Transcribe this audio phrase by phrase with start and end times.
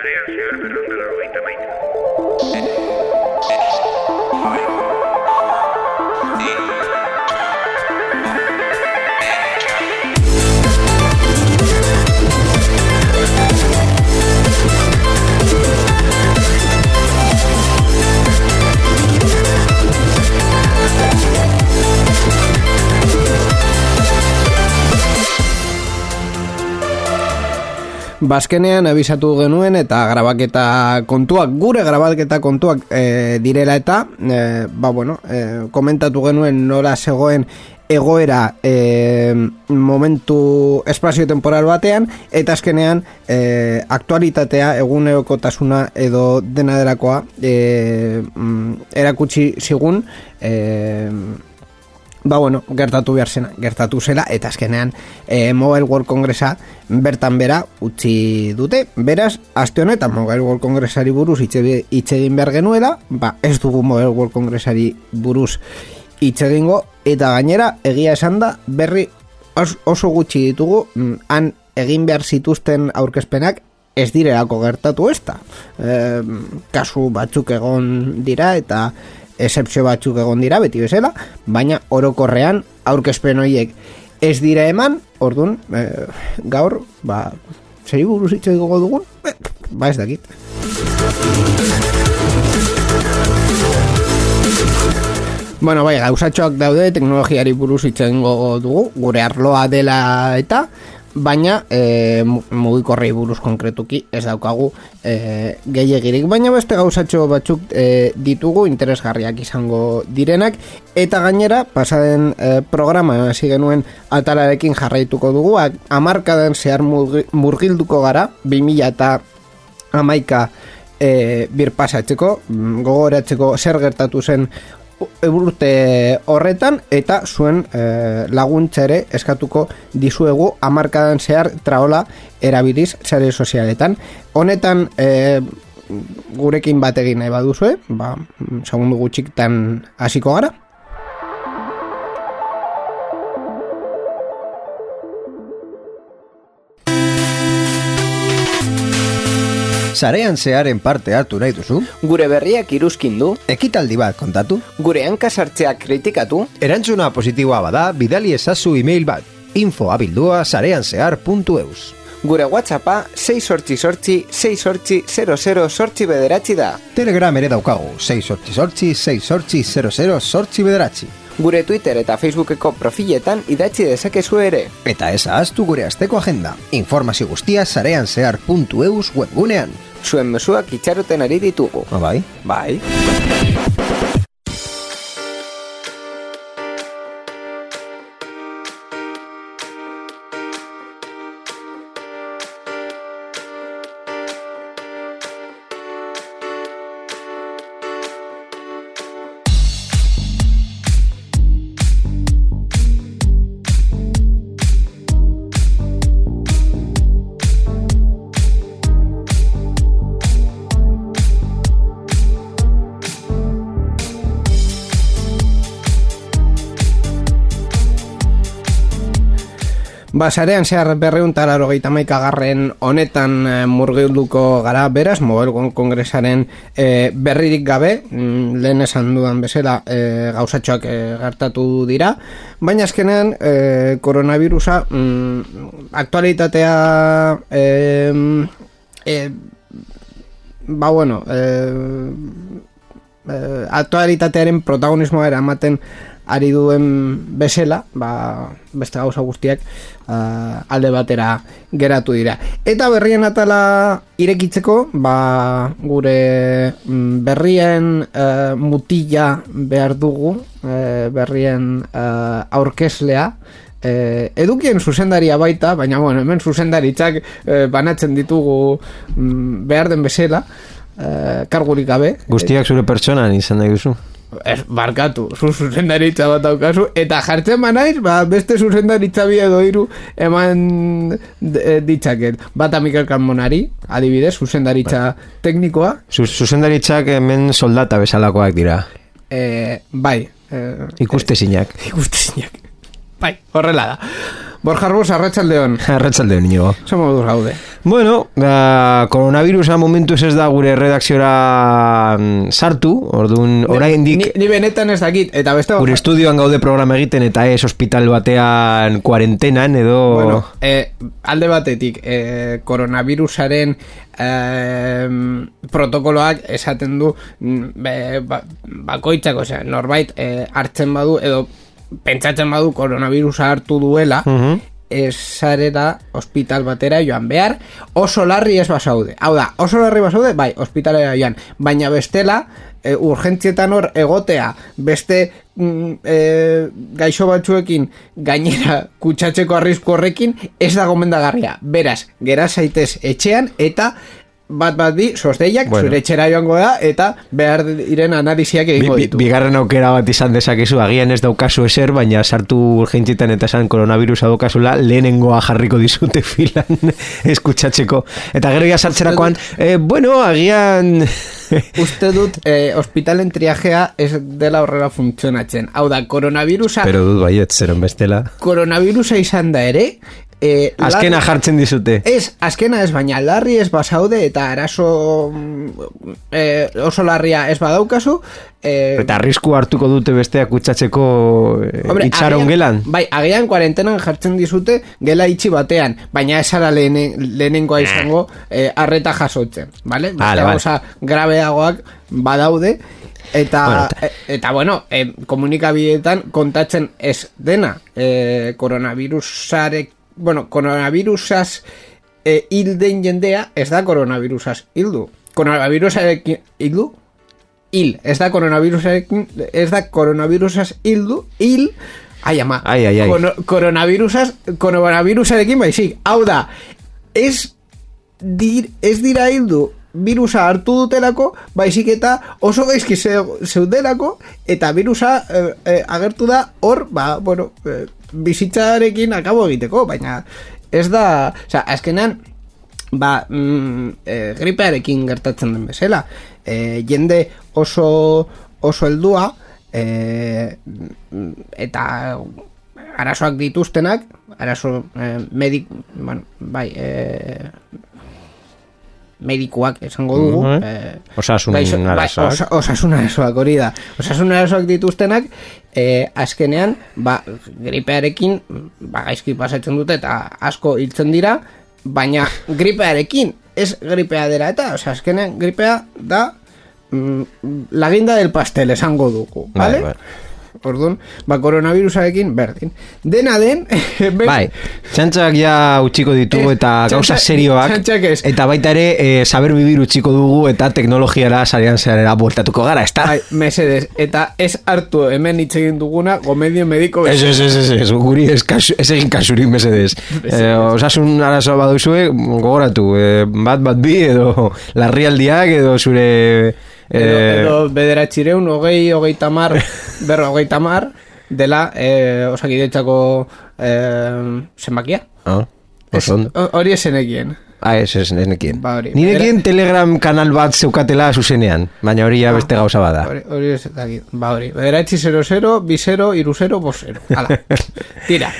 [0.00, 1.79] Sarean zehar berreunda laurogeita maika.
[28.30, 30.64] Bazkenean abisatu genuen eta grabaketa
[31.10, 34.38] kontuak, gure grabaketa kontuak e, direla eta e,
[34.70, 37.46] ba, bueno, e, komentatu genuen nola zegoen
[37.90, 39.34] egoera e,
[39.74, 40.38] momentu
[40.86, 48.22] espazio temporal batean eta azkenean e, aktualitatea egunerokotasuna edo dena delakoa e,
[48.94, 50.04] erakutsi zigun
[50.38, 50.54] e,
[52.24, 54.92] ba bueno, gertatu behar zena, gertatu zela, eta azkenean
[55.26, 56.56] e, Mobile World Congressa
[56.88, 58.86] bertan bera utzi dute.
[58.96, 64.10] Beraz, aste honetan Mobile World Congressari buruz hitz egin behar genuela, ba ez dugu Mobile
[64.10, 65.58] World Congressari buruz
[66.20, 69.08] hitz egingo, eta gainera egia esan da berri
[69.56, 73.62] os, oso gutxi ditugu, mm, han egin behar zituzten aurkezpenak
[73.96, 75.36] ez direlako gertatu ez da.
[75.78, 75.94] E,
[76.72, 78.90] kasu batzuk egon dira eta
[79.40, 81.12] excepzio batzuk egon dira beti bezala,
[81.46, 83.74] baina orokorrean aurkezpen horiek
[84.20, 85.86] ez dira eman, ordun e,
[86.52, 87.30] gaur, ba,
[87.88, 89.34] zeri buruz hitz egingo dugun, e,
[89.70, 90.28] ba ez dakit.
[95.60, 99.98] Bueno, bai, gauzatxoak daude, teknologiari buruz hitz egingo dugu, gure arloa dela
[100.40, 100.62] eta,
[101.14, 104.70] baina e, mugikorrei buruz konkretuki ez daukagu
[105.02, 110.58] e, gehiagirik, baina beste gauzatxo batzuk e, ditugu interesgarriak izango direnak.
[110.94, 115.56] Eta gainera pasaden e, programa hasi genuen atalarekin jarraituko dugu.
[115.90, 119.14] Amarkaden zehar murgilduko gara 2000 eta
[119.92, 120.48] amaika
[121.00, 122.34] e, bir pasatzeko
[122.84, 124.46] gogoratzeko zer gertatu zen
[125.28, 125.72] urte
[126.26, 127.82] horretan eta zuen e,
[128.30, 132.04] laguntza ere eskatuko dizuegu amarkadan zehar traola
[132.40, 133.96] erabiliz sare sozialetan.
[134.32, 135.40] Honetan e,
[136.36, 138.14] gurekin bat egin nahi baduzue, ba,
[138.64, 139.54] segundu gutxik tan
[139.98, 140.52] hasiko gara.
[150.00, 151.82] Sarean zearen parte hartu nahi duzu?
[152.00, 153.34] Gure berriak iruzkin du?
[153.52, 154.56] Ekitaldi bat kontatu?
[154.78, 156.46] Gure hankasartzeak kritikatu?
[156.64, 159.26] Erantzuna positiboa bada, bidali ezazu email bat.
[159.60, 161.90] Info abildua sareanzear.eus
[162.22, 166.70] Gure whatsappa 6 sortzi sortzi 6 sortzi 00 sortzi bederatzi da.
[166.96, 171.10] Telegram ere daukagu 6 sortzi sortzi 6 sortzi 00 sortzi bederatzi.
[171.40, 174.64] Gure Twitter eta Facebookeko profiletan idatzi dezakezu ere.
[174.84, 176.56] Eta ez ahaztu gure asteko agenda.
[176.72, 179.72] Informazio guztia sareanzear.eus webgunean
[180.04, 181.84] zuen mesuak itxaroten ari ditugu.
[181.90, 182.22] Ah, bai?
[182.44, 184.19] Bai.
[220.20, 224.88] Basarean zehar berreuntara rogeita garren honetan e, murgilduko gara.
[224.92, 231.86] Beraz, Mobile Kongresaren e, berririk gabe, mm, lehen esan dudan bezala e, gauzatxoak e, gertatu
[231.88, 232.18] dira,
[232.60, 236.74] baina azkenean e, koronavirusa mm, aktualitatea
[237.50, 237.64] e,
[239.06, 239.16] e,
[240.68, 241.40] ba bueno e,
[243.70, 245.80] aktualitatearen protagonismoa eramaten
[246.30, 246.84] ari duen
[247.40, 249.62] bezela, ba, beste gauza guztiak
[250.06, 251.32] uh, alde batera
[251.72, 252.36] geratu dira.
[252.64, 255.16] Eta berrien atala irekitzeko, ba,
[255.82, 256.18] gure
[256.84, 263.26] mm, berrien uh, mutila behar dugu, uh, berrien uh, aurkeslea,
[263.80, 270.42] Eh, edukien zuzendaria baita, baina bueno, hemen zuzendaritzak eh, banatzen ditugu mm, behar den bezala,
[271.00, 272.10] eh, kargurik gabe.
[272.28, 273.94] Guztiak zure pertsonan izan da duzu
[274.44, 279.86] ez, barkatu, zu zuzendaritza bat daukazu, eta jartzen manaiz, ba, beste zuzendaritza bi edo iru
[280.16, 280.64] eman
[281.14, 282.40] e, ditzaket.
[282.54, 285.28] Bata Mikel Carmonari, adibidez, zuzendaritza bai.
[285.42, 285.94] teknikoa.
[286.10, 288.80] Zuzendaritzak hemen soldata bezalakoak dira.
[289.30, 290.18] E, bai.
[290.50, 290.66] E,
[291.06, 291.74] ikuste zinak.
[291.90, 292.69] ikuste zinak.
[293.20, 293.98] Bai, horrela da.
[294.62, 295.78] Borja Arbus, arratsaldeon.
[295.88, 296.74] Arratsalde niño.
[296.84, 297.54] Somos moduz gaude.
[297.82, 304.92] Bueno, ba, koronavirusa momentuz ez da gure redakziora mm, sartu, orduan oraindik Ni, ni benetan
[304.92, 305.78] ez dakit, eta beste...
[305.80, 309.96] gure estudioan gaude programa egiten eta ez hospital batean kuarentenan edo...
[310.18, 310.92] Bueno, eh,
[311.22, 313.72] alde batetik, eh, koronavirusaren
[314.18, 315.08] eh,
[315.72, 317.96] protokoloak esaten du mm, be,
[318.28, 318.42] ba,
[318.92, 321.46] bakoitzak, osea, norbait eh, hartzen badu edo
[322.04, 324.60] pentsatzen badu koronavirusa hartu duela, Mhm.
[324.90, 327.58] esarera hospital batera joan behar,
[327.94, 329.14] oso larri ez basaude.
[329.20, 332.40] Hau da, oso larri basaude, bai, hospitalera joan, baina bestela,
[332.82, 340.86] e, urgentzietan hor egotea, beste mm, e, gaixo batzuekin gainera kutsatzeko arrisku horrekin, ez da
[340.86, 341.58] gomendagarria.
[341.60, 343.92] Beraz, gera zaitez etxean eta
[344.50, 345.86] bat bat bi, sosteiak, Bueno.
[345.88, 349.16] zure etxera joango da, eta behar diren analiziak egingo bi, ditu.
[349.20, 354.26] bigarren aukera bat izan dezakezu, agian ez daukazu eser, baina sartu urgentzietan eta esan koronavirusa
[354.26, 356.80] daukazula, lehenengoa jarriko dizute filan
[357.24, 358.04] eskutsatzeko.
[358.34, 361.04] Eta gero ja sartzerakoan, eh, bueno, agian...
[361.82, 365.68] Uste dut, eh, hospitalen triajea ez dela horrela funtzionatzen.
[365.74, 368.20] Hau da, koronavirusa, Pero dut baiet, zeren bestela.
[368.38, 369.86] koronavirusa izan da ere,
[370.40, 372.02] eh, Azkena larri- jartzen dizute.
[372.04, 375.32] Ez, azkena ez, baina larri ez basaude eta arazo
[376.30, 378.20] eh, oso larria ez badaukazu.
[378.62, 381.04] Eh, Eta arrisku hartuko dute besteak kutsatzeko
[381.64, 382.82] eh, hombre, itxaron agian- gelan.
[382.86, 389.12] Bai, agian kuarentenan jartzen dizute gela itxi batean, baina esara lehene, lehenengoa izango eh, arreta
[389.16, 389.70] jasotzen?
[389.70, 390.42] Beste Vale, vale.
[390.42, 392.78] gauza grabeagoak badaude,
[393.32, 401.62] eta, Bueno, bueno, eta bueno, eh, komunikabideetan kontatzen ez dena, eh, koronavirusarek, bueno, koronavirusaz
[402.24, 405.08] eh, hilden jendea ez da koronavirusaz hildu.
[405.34, 406.92] Koronavirusarekin hildu?
[407.72, 411.68] Hil, ez da koronavirusarekin, ez da koronavirusaz hildu, hil,
[412.22, 413.08] ai ama, Ai, ai, ai.
[413.08, 416.48] Kono- koronavirusaz, koronavirusarekin baizik, hau da,
[417.14, 417.52] ez,
[418.20, 422.16] dir, ez dira hildu virusa hartu dutelako, baizik eta
[422.46, 429.12] oso gaizki ze- zeudelako, eta virusa eh, eh, agertu da hor, ba, bueno, eh, bizitzarekin
[429.16, 430.20] akabo egiteko, baina
[430.70, 432.18] ez da, oza, azkenan,
[432.92, 436.04] ba, mm, e, gripearekin gertatzen den bezala.
[436.44, 437.24] E, jende
[437.54, 438.28] oso
[438.60, 439.30] oso heldua
[439.72, 440.56] e,
[441.56, 441.84] eta
[443.00, 444.04] arazoak dituztenak,
[444.38, 447.50] arazo e, medik, bueno, bai, e,
[449.20, 450.42] medikuak esango dugu.
[450.42, 450.62] Mhm.
[450.62, 452.32] eh, Osasun gaixo- bai, arazoak.
[452.32, 453.72] osa- osasun arazoak hori da.
[453.98, 455.24] Osasun arazoak dituztenak,
[455.74, 457.22] eh, azkenean, ba,
[457.60, 458.40] gripearekin,
[458.80, 461.40] ba, gaizki pasatzen dute eta asko hiltzen dira,
[461.84, 466.34] baina gripearekin, ez gripea dela eta, osea, azkenean gripea da
[466.90, 467.22] mm,
[467.70, 469.80] laginda del pastel esango dugu, Bai, vale?
[469.80, 469.94] bai.
[470.60, 472.68] Orduan, ba, koronavirusarekin berdin.
[473.02, 473.62] Dena den,
[474.18, 474.50] be- Bai,
[474.92, 477.72] txantxak ja utziko ditugu eta gauza txantxak- serioak
[478.28, 483.06] eta baita ere e, saber bibir utziko dugu eta teknologiara sarean zerera bueltatuko gara, ezta?
[483.08, 487.70] Bai, mesedez, eta ez hartu hemen hitz egin duguna gomedio mediko Ez, ez, ez, ez,
[487.80, 489.94] ez, guri ez, kasu, ez egin kasurik mesedez.
[490.28, 496.04] Eh, osasun arazoa baduzue, gogoratu, eh, bat bat bi edo larrialdiak edo zure...
[496.90, 499.54] edo, eh, edo bederatxireun, hogei, hogei tamar,
[500.08, 500.90] berro, hogei tamar,
[501.30, 503.28] dela eh, osakidetzako
[503.58, 505.04] eh, zenbakia.
[505.24, 505.44] ah,
[505.92, 507.36] ho- Hori esenekien.
[507.62, 508.56] Ah, ez, ez, ez nekien.
[508.62, 508.94] Ba, hori.
[508.96, 513.02] Nirekien telegram kanal bat zeukatela zuzenean, baina hori ja beste gauza bada.
[513.10, 514.06] Hori, hori ez dakit.
[514.12, 514.48] Ba, hori.
[514.54, 517.02] Bederatzi 00, bi 0, iru 0, bos 0.
[517.14, 517.36] Hala.
[518.08, 518.30] Tira.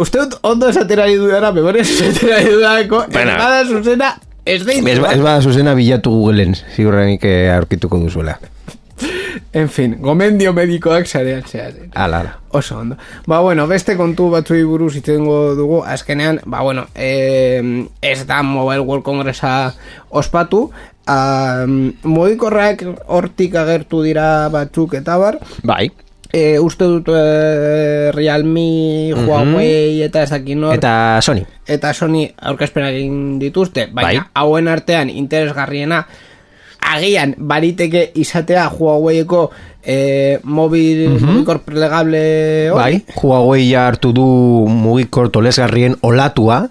[0.00, 3.36] Uste dut ondo esatera dudara, memoria esatera dudako, Bueno.
[3.36, 4.86] bada zuzena, ez deitu.
[4.88, 8.38] Ez, ba- ez bada zuzena bilatu Googleen, ziurrenik eh, aurkituko duzuela.
[9.54, 11.90] En fin, gomendio medikoak sarean zehaten.
[11.94, 12.32] Ala, ala.
[12.54, 12.96] Oso ondo.
[13.26, 17.62] Ba, bueno, beste kontu batzuei buruz itzengo dugu, azkenean, ba, bueno, eh,
[18.02, 19.74] ez da Mobile World Congressa
[20.10, 20.70] ospatu,
[21.08, 25.90] um, mugikorrak hortik agertu dira batzuk eta bar, Bai.
[26.34, 31.44] E, uste dut e, Realme, Huawei eta ez dakit nor, Eta Sony.
[31.66, 34.30] eta Sony aurkezpenak egin dituzte, baina Bai.
[34.42, 36.04] hauen artean interesgarriena
[36.84, 39.50] agian bariteke izatea Huaweieko
[39.84, 43.00] eh, mobil mugikor plegable hori.
[43.00, 44.26] Bai, Huawei ja hartu du
[44.70, 46.64] mugikor tolesgarrien olatua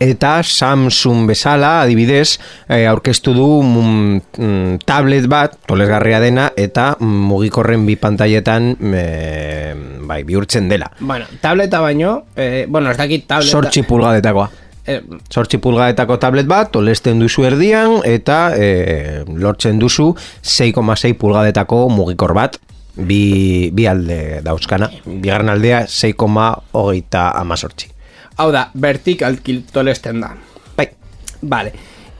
[0.00, 7.28] eta Samsung bezala adibidez eh, aurkeztu du mm, mm, tablet bat tolesgarria dena eta mm,
[7.30, 9.74] mugikorren bi pantailetan eh,
[10.06, 10.90] bai, bihurtzen dela.
[11.00, 13.50] Bueno, tableta baino, eh, bueno, ez dakit tableta.
[13.50, 14.50] Sortzi pulgadetakoa.
[14.86, 22.34] Eh, Sortzi pulgadetako tablet bat, tolesten duzu erdian, eta e, lortzen duzu 6,6 pulgadetako mugikor
[22.34, 22.56] bat,
[22.96, 24.90] bi, bi alde dauzkana.
[25.04, 27.92] Bigarren aldea 6,hogeita amazortzi.
[28.40, 30.32] Hau da, vertikalki tolesten da.
[30.76, 30.88] Bai.
[31.42, 31.72] Vale.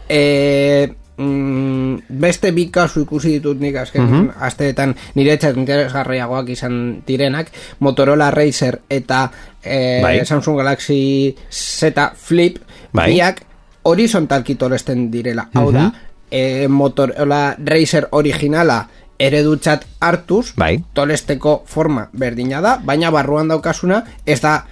[0.08, 0.90] E,
[1.20, 6.74] mm, beste bi kasu ikusi ditut nik azken asteetan nire etxat interesgarriagoak izan
[7.06, 7.52] direnak
[7.84, 9.26] Motorola Razer eta
[9.62, 10.24] e, Bai.
[10.24, 12.58] Samsung Galaxy Z Flip
[12.92, 13.10] Bai.
[13.12, 13.44] biak
[13.82, 15.48] horizontalki tolesten direla.
[15.54, 15.90] Hau da,
[16.30, 18.82] e, Motorola Razer originala
[19.20, 20.80] eredutzat hartuz, Bai.
[20.96, 24.64] tolesteko forma berdina da, baina barruan daukasuna ez da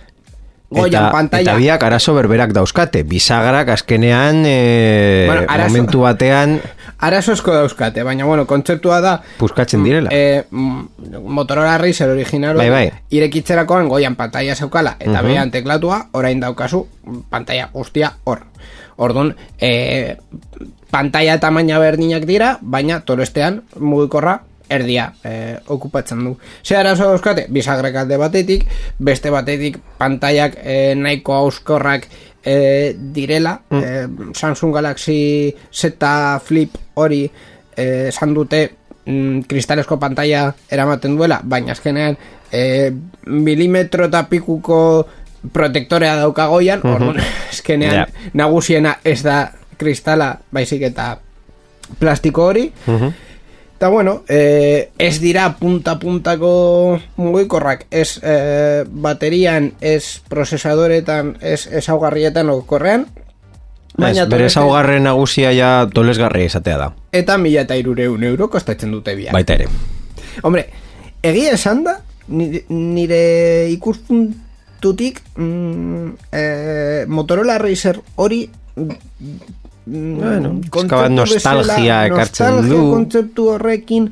[0.71, 3.03] goian eta, pantalla eta biak arazo berberak dauzkate.
[3.03, 6.61] Bizagrak azkenean e, Bueno, arazo- momentu batean
[6.99, 10.11] Arazosko dauzkate, baina bueno, kontzeptua da puskatzen direla.
[10.13, 12.91] e, Motorola Razer original Bai, bai.
[13.11, 16.87] irekitzerakoan goian pantalla zeukala eta behan teklatua orain daukazu
[17.31, 18.41] pantalla guztia hor.
[18.97, 20.17] Orduan, e,
[20.91, 26.37] pantalla tamaina berdinak dira, baina tolestean mugikorra erdia e, okupatzen du.
[26.63, 28.65] Ze arazo dauzkate, bisagrek alde batetik,
[28.99, 32.09] beste batetik pantaiak e, nahiko auskorrak
[32.45, 35.95] e, direla, e, Samsung Galaxy Z
[36.45, 37.25] Flip hori
[37.79, 38.65] esan dute
[39.07, 42.17] mm, kristalesko pantalla eramaten duela, baina azkenean
[42.53, 42.91] e,
[43.27, 44.81] milimetro eta pikuko
[45.55, 47.21] protektorea dauka goian, orduan,
[47.53, 48.07] azkenean Ja.
[48.35, 51.13] nagusiena ez da kristala, baizik eta
[52.01, 52.73] plastiko hori.
[53.79, 63.07] Eta bueno, eh, ez dira punta-puntako mugikorrak, ez eh, baterian, ez procesadoretan, ez ezaugarrietan okorrean,
[63.99, 66.91] Ez, bere zaugarren nagusia ja tolesgarria izatea da.
[67.13, 69.33] eta mila eta irureun euro kostatzen dute biak.
[69.35, 69.67] Baita ere.
[70.43, 70.69] Hombre,
[71.23, 71.97] egia esan da,
[72.29, 73.23] nire, nire
[73.71, 78.49] ikuspuntutik mm, eh, Motorola Razer hori
[79.89, 82.91] Bueno, kontzeptu pixka bat nostalgia ekartzen nostalgia du.
[82.93, 84.11] kontzeptu horrekin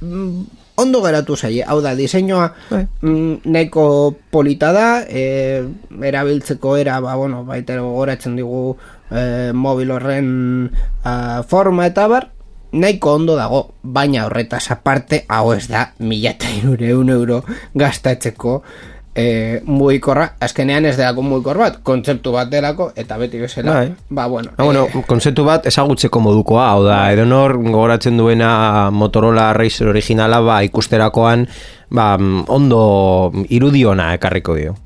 [0.00, 0.44] mm,
[0.76, 2.84] ondo geratu zaie, hau da, diseinua Bai.
[3.02, 5.64] mm, nahiko polita da, e,
[6.10, 8.76] erabiltzeko era, ba, bueno, baita gogoratzen digu
[9.10, 10.28] e, mobil horren
[11.02, 12.30] a, forma eta bar,
[12.76, 17.42] nahiko ondo dago, baina horretaz aparte, hau ez da, mila eta euro
[17.74, 18.60] gastatzeko
[19.16, 23.94] e, mugikorra, azkenean ez delako mugikor bat, kontzeptu bat delako, eta beti bezala, Bai.
[24.10, 29.52] ba, bueno, Ah, bueno, eh, kontzeptu bat ezagutzeko modukoa, hau da, edonor gogoratzen duena Motorola
[29.56, 31.46] Razer originala, ba, ikusterakoan,
[31.90, 34.76] ba, mm, ondo irudiona ekarriko dio.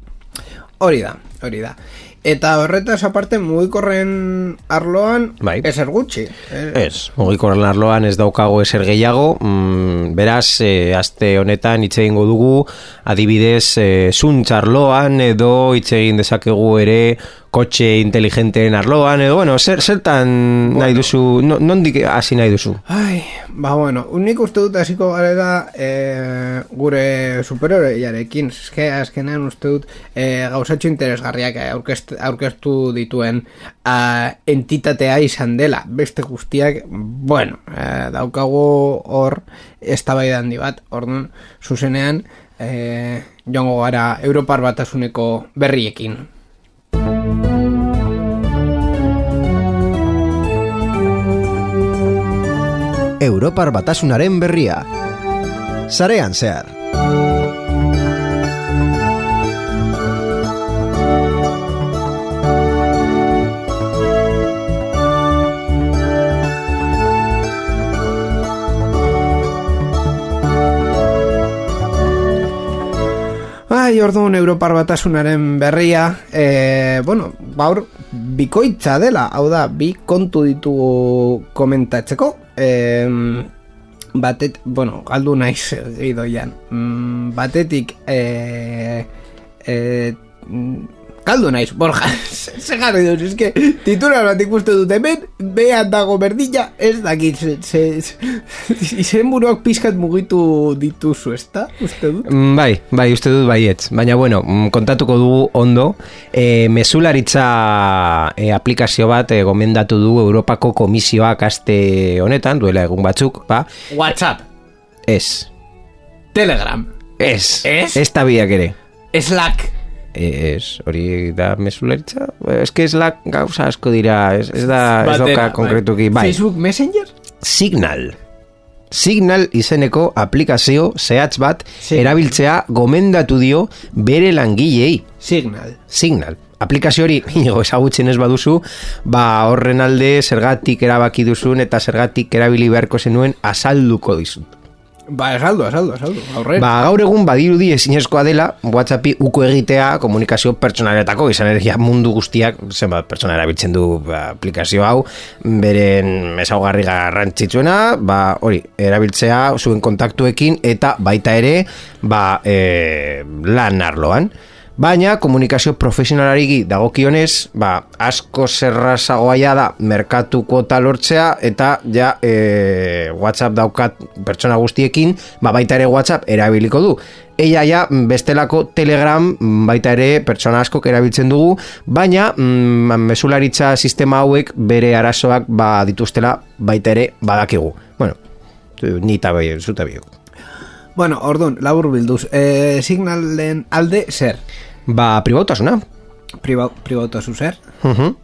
[0.79, 1.75] Hori da, hori da.
[2.23, 5.61] Eta horretaz aparte mugikorren arloan Bai.
[5.65, 6.27] ezer gutxi.
[6.53, 12.27] Eh, Ez, mugikorren arloan ez daukago eser gehiago, mm, beraz, e, aste honetan hitz egingo
[12.29, 12.67] dugu,
[13.05, 17.17] adibidez, e, zuntz arloan, edo hitz egin dezakegu ere,
[17.51, 22.77] kotxe inteligenteen arloan, edo, bueno, zer, zertan nahi duzu, no, nondik hasi nahi duzu?
[22.87, 29.89] Ai, ba bueno, nik uste dut hasiko garela e, gure superheroiarekin, eske azkenean uste dut
[30.15, 33.45] e, gauzatxo interesgarriak aurkest, aurkeztu dituen
[33.85, 38.65] a, entitatea izan dela, beste guztiak, bueno, e, daukagu
[39.05, 39.41] hor
[39.81, 41.31] eztabaida handi bat, orduan,
[41.63, 42.25] zuzenean,
[42.59, 46.21] e, joango gara Europar batasuneko berriekin.
[53.21, 54.81] Europar batasunaren berria.
[55.93, 57.30] Sarean zehar.
[73.91, 77.81] Bai, orduan Europar batasunaren berria, e, bueno, baur,
[78.39, 82.69] bikoitza dela, hau da, bi kontu ditugu komentatzeko, e,
[84.15, 88.21] batet, bueno, galdu naiz gidoian, mm, batetik, e,
[89.67, 90.15] e,
[91.31, 92.09] galdu naiz, Borja,
[92.67, 93.51] ze jarri duz, eske,
[93.85, 95.23] titular bat ikuste dut hemen,
[95.55, 98.17] behan dago berdina, ez dakit, ze, ze,
[98.99, 100.41] izen buruak pizkat mugitu
[100.81, 102.31] dituzu, ez da, uste dut?
[102.33, 103.91] Mm, Bai, bai, uste dut baietz.
[103.95, 105.87] Baina, bueno, mm, kontatuko dugu ondo.
[106.33, 107.45] E, mesularitza
[108.37, 111.77] e, aplikazio bat e, gomendatu du Europako Komisioak aste
[112.25, 113.65] honetan, duela egun batzuk, ba,
[113.97, 114.43] WhatsApp,
[115.07, 115.47] ez.
[116.35, 116.85] Telegram,
[117.21, 117.61] Ez.
[117.69, 117.99] Ez?
[118.01, 118.71] Ez tabiak ere.
[119.13, 119.67] Slack,
[120.15, 122.33] Ez, hori da mesularitza?
[122.51, 125.53] Ez que Slack gauza asko dira, ez, ez da, ez doka bai.
[125.55, 126.09] konkretuki.
[126.11, 127.07] Bai, Facebook Messenger?
[127.43, 128.11] Signal.
[128.91, 132.01] Signal izeneko aplikazio zehatz bat Signal.
[132.03, 135.05] erabiltzea gomendatu dio bere langilei.
[135.19, 135.77] Signal.
[135.87, 136.37] Signal.
[136.61, 138.59] Aplikazio hori, inigo, ezagutzen ez baduzu,
[139.05, 144.60] ba horren alde zergatik erabaki duzun eta zergatik erabili beharko zenuen azalduko dizut.
[145.11, 146.59] Ba, esaldu, esaldu, esaldu, aurre.
[146.63, 152.61] Ba, gaur egun badirudi ezinezkoa dela WhatsAppi uko egitea komunikazio pertsonaletako izan ja mundu guztiak
[152.71, 155.03] zenbat pertsona erabiltzen du ba, aplikazio hau
[155.43, 161.57] beren ezaugarri garrantzitsuena ba, hori, erabiltzea zuen kontaktuekin eta baita ere
[162.03, 164.31] ba, e, lan arloan
[164.81, 173.59] Baina komunikazio profesionalari dagokionez, ba, asko zerrazagoa da merkatu kuota lortzea eta ja e, WhatsApp
[173.59, 176.95] daukat pertsona guztiekin, ba, baita ere WhatsApp erabiliko du.
[177.37, 179.27] Eia ja bestelako Telegram
[179.69, 186.39] baita ere pertsona askok erabiltzen dugu, baina mm, mesularitza sistema hauek bere arazoak ba, dituztela
[186.57, 187.75] baita ere badakigu.
[187.99, 188.17] Bueno,
[189.05, 190.09] ni eta bai, zuta biok.
[190.97, 194.41] Bueno, orduan, labur bilduz, e, signalen alde zer?
[194.87, 195.79] Ba, pribautasuna.
[196.43, 197.57] Priba, pribautasu zer?
[197.83, 198.15] Mhm.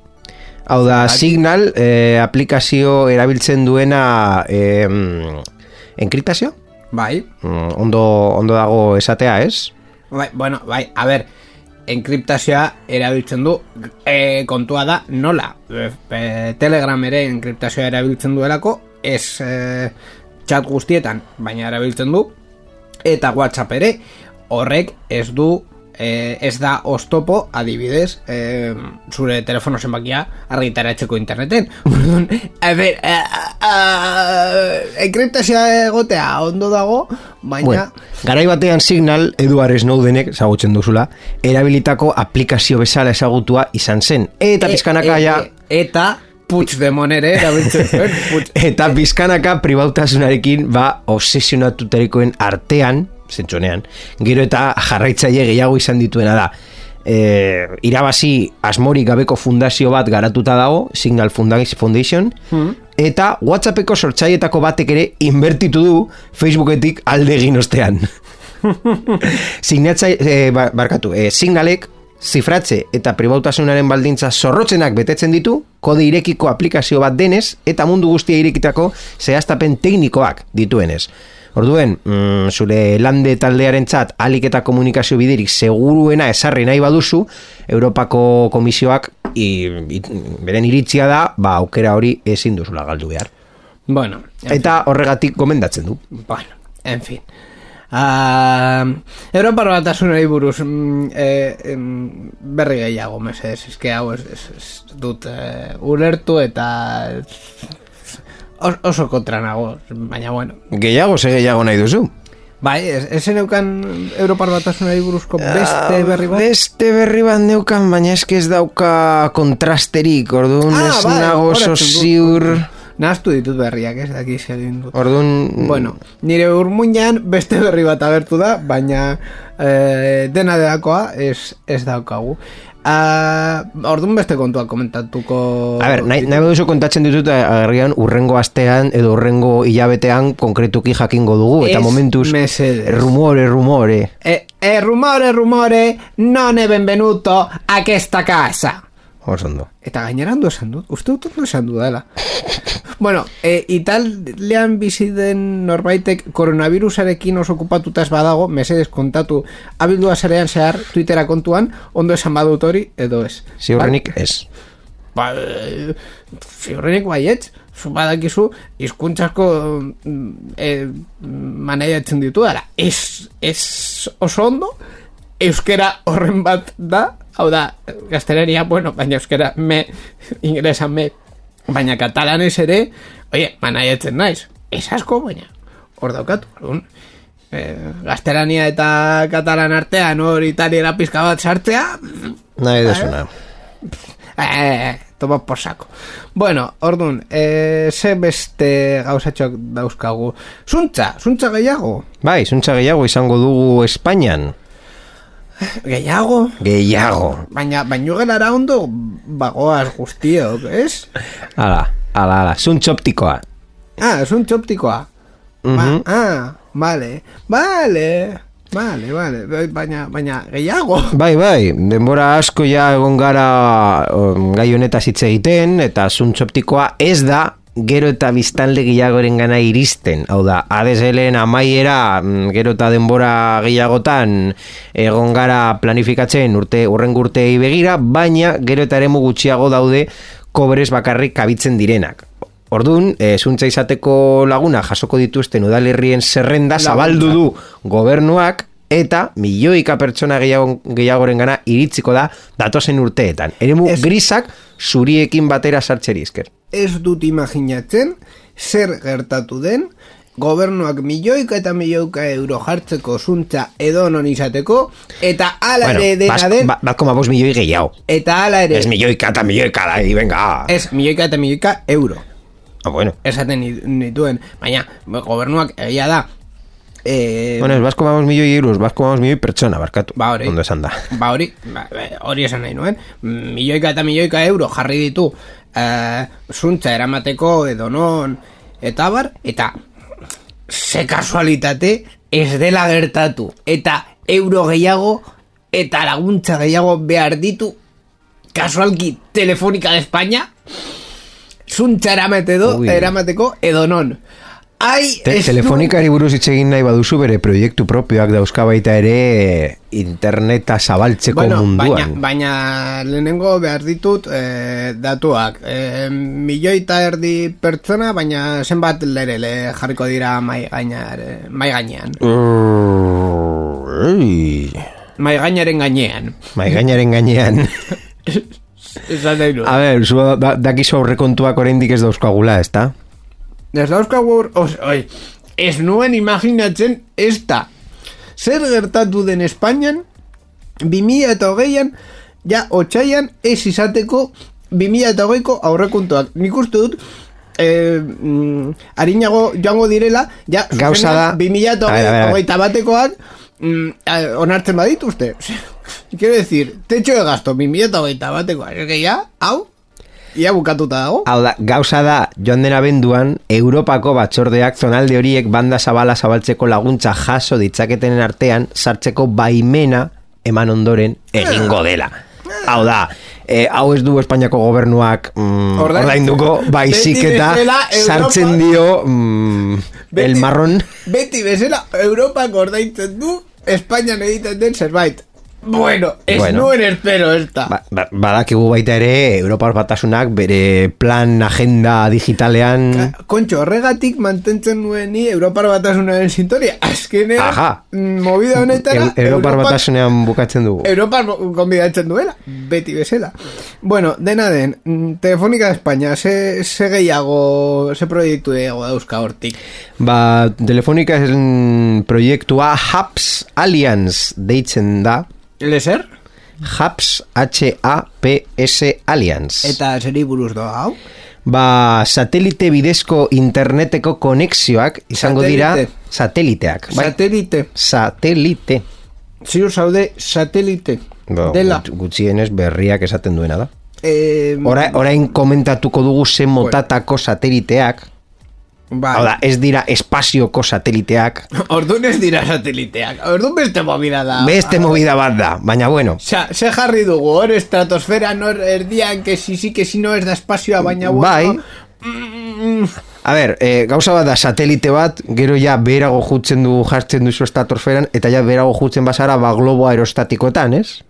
[0.66, 4.88] Hau da, Signal eh, aplikazio erabiltzen duena eh,
[5.96, 6.54] enkriptazio?
[6.90, 8.00] Bai, Mm, ondo,
[8.38, 9.72] ondo dago esatea, ez?
[10.10, 11.26] bai, bueno, bai, a ber,
[11.86, 13.60] enkriptazioa erabiltzen du,
[14.04, 15.54] e, kontua da, nola?
[15.70, 19.90] E, e, Telegram ere enkriptazioa erabiltzen duelako, ez e,
[20.46, 22.24] chat guztietan, baina erabiltzen du,
[23.04, 23.92] eta WhatsApp ere,
[24.48, 25.64] horrek ez du
[25.98, 28.74] eh, ez da ostopo adibidez eh,
[29.10, 32.28] zure telefono zenbakia argitaratzeko interneten Orduan,
[32.60, 33.22] a ber eh,
[35.06, 37.06] enkriptazioa egotea ondo dago
[37.42, 37.86] baina Bueno,
[38.24, 41.06] garai batean Signal Eduard Snowdenek ezagutzen duzula,
[41.42, 44.28] erabilitako aplikazio bezala ezagutua izan zen.
[44.40, 45.40] Eta pizkanaka ja...
[45.42, 46.06] e, e, eta
[46.46, 53.84] Puigdemont ere erabiltzen zuen Puig- Eta bizkanaka pribautasunarekin ba obsesionatutarikoen artean, zentsonean,
[54.20, 56.50] gero eta jarraitzaile gehiago izan dituena da.
[57.06, 62.32] E, irabazi asmorik gabeko fundazio bat garatuta dago, Signal Foundation,
[62.98, 65.98] eta WhatsAppeko sortzaietako batek ere inbertitu du
[66.32, 68.00] Facebooketik alde egin ostean.
[69.68, 71.86] Signatzai, e, ba, barkatu, e, signalek
[72.22, 78.38] zifratze eta pribautasunaren baldintza zorrotzenak betetzen ditu, kode irekiko aplikazio bat denez eta mundu guztia
[78.40, 78.90] irekitako
[79.20, 81.06] zehaztapen teknikoak dituenez.
[81.56, 87.22] Orduen, mm, zure lande taldearen txat alik eta komunikazio biderik seguruena esarri nahi baduzu,
[87.68, 88.20] Europako
[88.52, 89.48] komisioak i,
[89.88, 90.02] i,
[90.44, 93.32] beren iritzia da, ba, aukera hori ezin duzula galdu behar.
[93.86, 95.96] Bueno, en Eta horregatik gomendatzen du.
[96.10, 97.24] Bueno, en fin.
[97.86, 98.98] Uh,
[99.32, 105.28] Europar batasunari buruz mm, eh, em, berri gehiago, mesedez, eske hau ez, ez, ez dut
[105.30, 106.66] eh, ulertu eta
[108.82, 110.54] oso kontra nago, baina bueno.
[110.70, 112.06] Gehiago, ze gehiago nahi duzu.
[112.60, 113.66] Bai, ez, ez neukan
[114.18, 116.40] Europar batasunari buruzko beste berri bat?
[116.40, 121.50] Ah, Beste berri bat neukan, baina eske ez dauka kontrasterik, orduan Ah, ez bai, nago
[121.52, 122.48] oso ziur.
[122.96, 124.94] Nahaztu ditut berriak, ez daki egin dut.
[124.96, 129.18] Orduan, Bueno, nire urmuinan beste berri bat agertu da, baina
[129.58, 132.38] eh, dena delakoa ez, ez daukagu.
[132.86, 135.36] Uh, orduan beste kontua komentatuko...
[135.82, 140.94] A ber, nahi, nahi baduzu kontatzen ditut eh, agerrian urrengo astean edo urrengo hilabetean konkretuki
[140.94, 142.94] jakingo dugu eta Ez momentuz mesedez.
[142.94, 144.12] rumore, rumore.
[144.22, 148.85] Eh, eh, rumore, rumore, non è benvenuto a questa casa.
[149.26, 149.66] Oso ondo.
[149.82, 152.04] Eta gaineran du esan dut, uste dut ondo esan du dela.
[153.02, 159.42] bueno, e, Italian bizi den norbaitek koronavirusarekin oso okupatuta ez badago, mesedez kontatu
[159.82, 163.42] abildua zerean zehar Twittera kontuan, ondo esan badut hori, edo ez.
[163.58, 164.46] Ziurrenik ez.
[165.18, 165.96] Ba, e,
[166.62, 168.46] ziurrenik baietz, zu badakizu,
[168.78, 169.46] izkuntzasko
[170.56, 170.70] e,
[171.26, 172.62] maneiatzen ditu dara.
[172.78, 173.58] Ez, ez
[174.22, 174.70] oso ondo,
[175.42, 177.74] euskera horren bat da, hau da,
[178.10, 179.84] gaztelania, bueno, baina euskera me,
[180.42, 181.10] inglesa me,
[181.66, 182.80] baina katalanez ere,
[183.32, 185.48] oie, manaiatzen naiz, ez asko, baina,
[186.00, 186.84] hor daukatu, orduan,
[187.52, 187.64] e,
[188.06, 188.88] gaztelania eta
[189.32, 191.86] katalan artean hor italiera pizka bat sartzea,
[192.56, 193.26] Nahi desuna.
[194.38, 195.86] Eh, toma por saco.
[196.34, 200.34] Bueno, ordun, eh, ze beste gauzatxoak dauzkagu.
[200.68, 202.04] Zuntza, zuntza gehiago.
[202.22, 204.54] Bai, zuntza gehiago izango dugu Espainian.
[205.84, 206.50] Gehiago?
[206.60, 207.46] Gehiago.
[207.50, 208.84] Baina, baino gelara ondo
[209.26, 211.06] bagoaz guztiok, ez?
[211.56, 213.38] Ala, ala, ala, zuntz optikoa.
[214.00, 215.06] Ah, zuntza optikoa.
[215.64, 215.76] Mhm.
[215.76, 218.38] ba, ah, vale, vale,
[218.72, 221.00] vale, vale, baina, baina gehiago.
[221.16, 226.92] Bai, bai, denbora asko ja egon gara um, gai honetaz hitz egiten, eta zuntz optikoa
[227.00, 230.24] ez da gero eta biztanle gehiagoren gana iristen.
[230.32, 234.54] Hau da, ADSL-en amaiera mm, gero eta denbora gehiagotan
[234.96, 240.06] egon gara planifikatzen urte urren urtei begira, baina gero eta eremu gutxiago daude
[240.56, 242.24] kobres bakarrik kabitzen direnak.
[242.72, 247.44] Ordun, e, zuntza izateko laguna jasoko dituzten udalerrien zerrenda zabaldu du
[247.84, 253.52] gobernuak eta milioika pertsona gehiago, gehiagoren gana iritziko da datozen urteetan.
[253.60, 256.50] Eremu Ez- grisak zuriekin batera sartzeri esker.
[256.72, 258.14] Ez dut imaginatzen
[258.56, 259.88] zer gertatu den
[260.38, 264.90] gobernuak milioika eta milioika euro jartzeko zuntza edo non izateko
[265.24, 267.92] eta ala Bueno, ere dena den ba- bat koma bost milioi gehiago.
[268.06, 270.64] eta ala ere Ez milioika eta milioika da, venga.
[270.68, 272.16] ez milioika eta milioika euro
[272.84, 273.14] Ah, bueno.
[273.24, 276.28] esaten nit- nituen baina gobernuak egia da
[277.06, 280.14] eh, Bueno, ez bat koma bost milioi euros, bat koma bost milioi pertsona, barkatu.
[280.18, 280.48] Ba, hori.
[280.50, 280.90] Ondo esan da.
[281.20, 285.28] Ba hori, ba, ba, hori esan nahi nuen Milioika eta milioika euro jarri ditu
[285.74, 288.36] eh, Zuntza eramateko edo non
[288.82, 289.72] Eta bar, eta
[290.68, 295.22] Ze kasualitate ez dela gertatu Eta euro gehiago
[295.72, 297.70] Eta laguntza gehiago behar ditu
[298.52, 300.50] Kasualki telefonika de España
[301.68, 302.88] Zuntza eramate do, Ui.
[302.88, 304.16] eramateko edo non
[304.78, 310.76] Ai, Te, telefonikari buruz hitz egin nahi baduzu bere proiektu propioak dauzka baita ere interneta
[310.78, 312.12] zabaltzeko Baina, munduan.
[312.20, 312.50] baina
[313.08, 315.62] lehenengo behar ditut eh, datuak.
[315.64, 322.12] Eh, milioi eta erdi pertsona, baina zenbat lerele jarriko dira mai, gainar, mai gainean.
[322.20, 323.80] Uh,
[325.16, 326.34] Mai gainaren gainean.
[326.54, 327.64] Mai gainaren gainean.
[329.66, 332.90] A ber, zu da, dakizu aurrekontuak oraindik ez dauzkagula, ezta?
[332.92, 333.05] Ez
[333.84, 335.06] dauzkagu, os, oi,
[335.56, 337.66] ez nuen imaginatzen ez da.
[338.36, 340.02] Zer gertatu den Espainian,
[340.80, 341.92] 2000 eta hogeian,
[342.48, 344.30] ja, otxaian ez izateko
[344.70, 346.34] 2000 eta hogeiko aurrekontuak.
[346.34, 346.98] Nik uste dut,
[347.58, 353.16] eh, mm, harinago joango direla, ja, Gauza da- 2000 eta hogeita batekoak,
[353.60, 355.34] mm, eh, onartzen badituzte.
[356.18, 358.72] Quiero decir, techo de gasto, 2000 eta hogeita batekoak.
[358.72, 359.66] Ez que ya, hau,
[360.36, 361.22] ia bukatuta dago.
[361.26, 367.14] Hau da, gauza da, joan den abenduan, Europako batzordeak zonalde horiek banda zabala zabaltzeko laguntza
[367.14, 370.10] jaso ditzaketenen artean sartzeko baimena
[370.44, 372.10] eman ondoren egingo dela.
[372.66, 373.08] Hau da,
[373.46, 379.78] e, hau ez du Espainiako gobernuak mm, Ordain- ordainduko, baizik eta Europa- sartzen dio mm,
[380.16, 380.78] el marrón.
[381.06, 385.24] Beti bezala Europak ordaintzen du Espainian egiten den zerbait.
[385.66, 386.62] Bueno, ez Bueno.
[386.62, 387.66] nuen espero esta.
[387.66, 393.12] Ba, ba, badakigu baita ere, Europar batasunak bere plan agenda digitalean...
[393.26, 396.76] Kontxo, horregatik mantentzen nuen ni Europar batasunaren sintonia.
[396.80, 397.82] Azkenean, Aha.
[397.90, 400.82] mm, movida honetara, Eu- Europar batasunean bukatzen dugu.
[400.86, 403.32] Europar konbidatzen duela, beti bezala.
[403.82, 409.56] Bueno, dena den, mm, Telefonika de España, ze, ze gehiago, ze proiektu gehiago dauzka hortik.
[409.98, 415.24] Ba, telefonika zen proiektua Hubs Alliance deitzen da.
[415.60, 416.04] Lezer?
[416.78, 419.68] Hubs, H-A-P-S Alliance.
[419.68, 420.94] Eta zeri buruz doa hau?
[421.46, 425.92] Ba, satelite bidezko interneteko konexioak izango dira Satelite.
[426.10, 426.88] sateliteak.
[426.96, 427.60] Bai, Satelite.
[427.74, 428.80] satelite.
[429.46, 430.98] Ziur zaude satelite.
[431.28, 431.78] Ba, Dela.
[431.84, 433.68] gut- gutxienez berriak esaten duena da.
[434.02, 438.02] Eh, Ora, orain komentatuko dugu zen motatako sateliteak.
[438.90, 439.14] Bai.
[439.16, 441.44] Hau da, ez dira espazioko sateliteak.
[441.76, 443.24] Orduan ez dira sateliteak.
[443.32, 444.42] Orduan beste movida da.
[444.46, 446.16] Beste movida bat da, baina bueno.
[446.20, 450.24] Sa, se jarri dugu, hor estratosfera nor erdian, que si si, que si no ez
[450.24, 451.46] da espazioa, baina Bai.
[451.46, 451.62] bueno.
[452.02, 452.84] Mm,
[453.26, 457.42] A ber, e, gauza bat da satelite bat, gero ja berago jutzen du jartzen duzu
[457.42, 461.00] estratosferan, eta ja berago jutzen bazara ba globo aerostatikoetan, ez?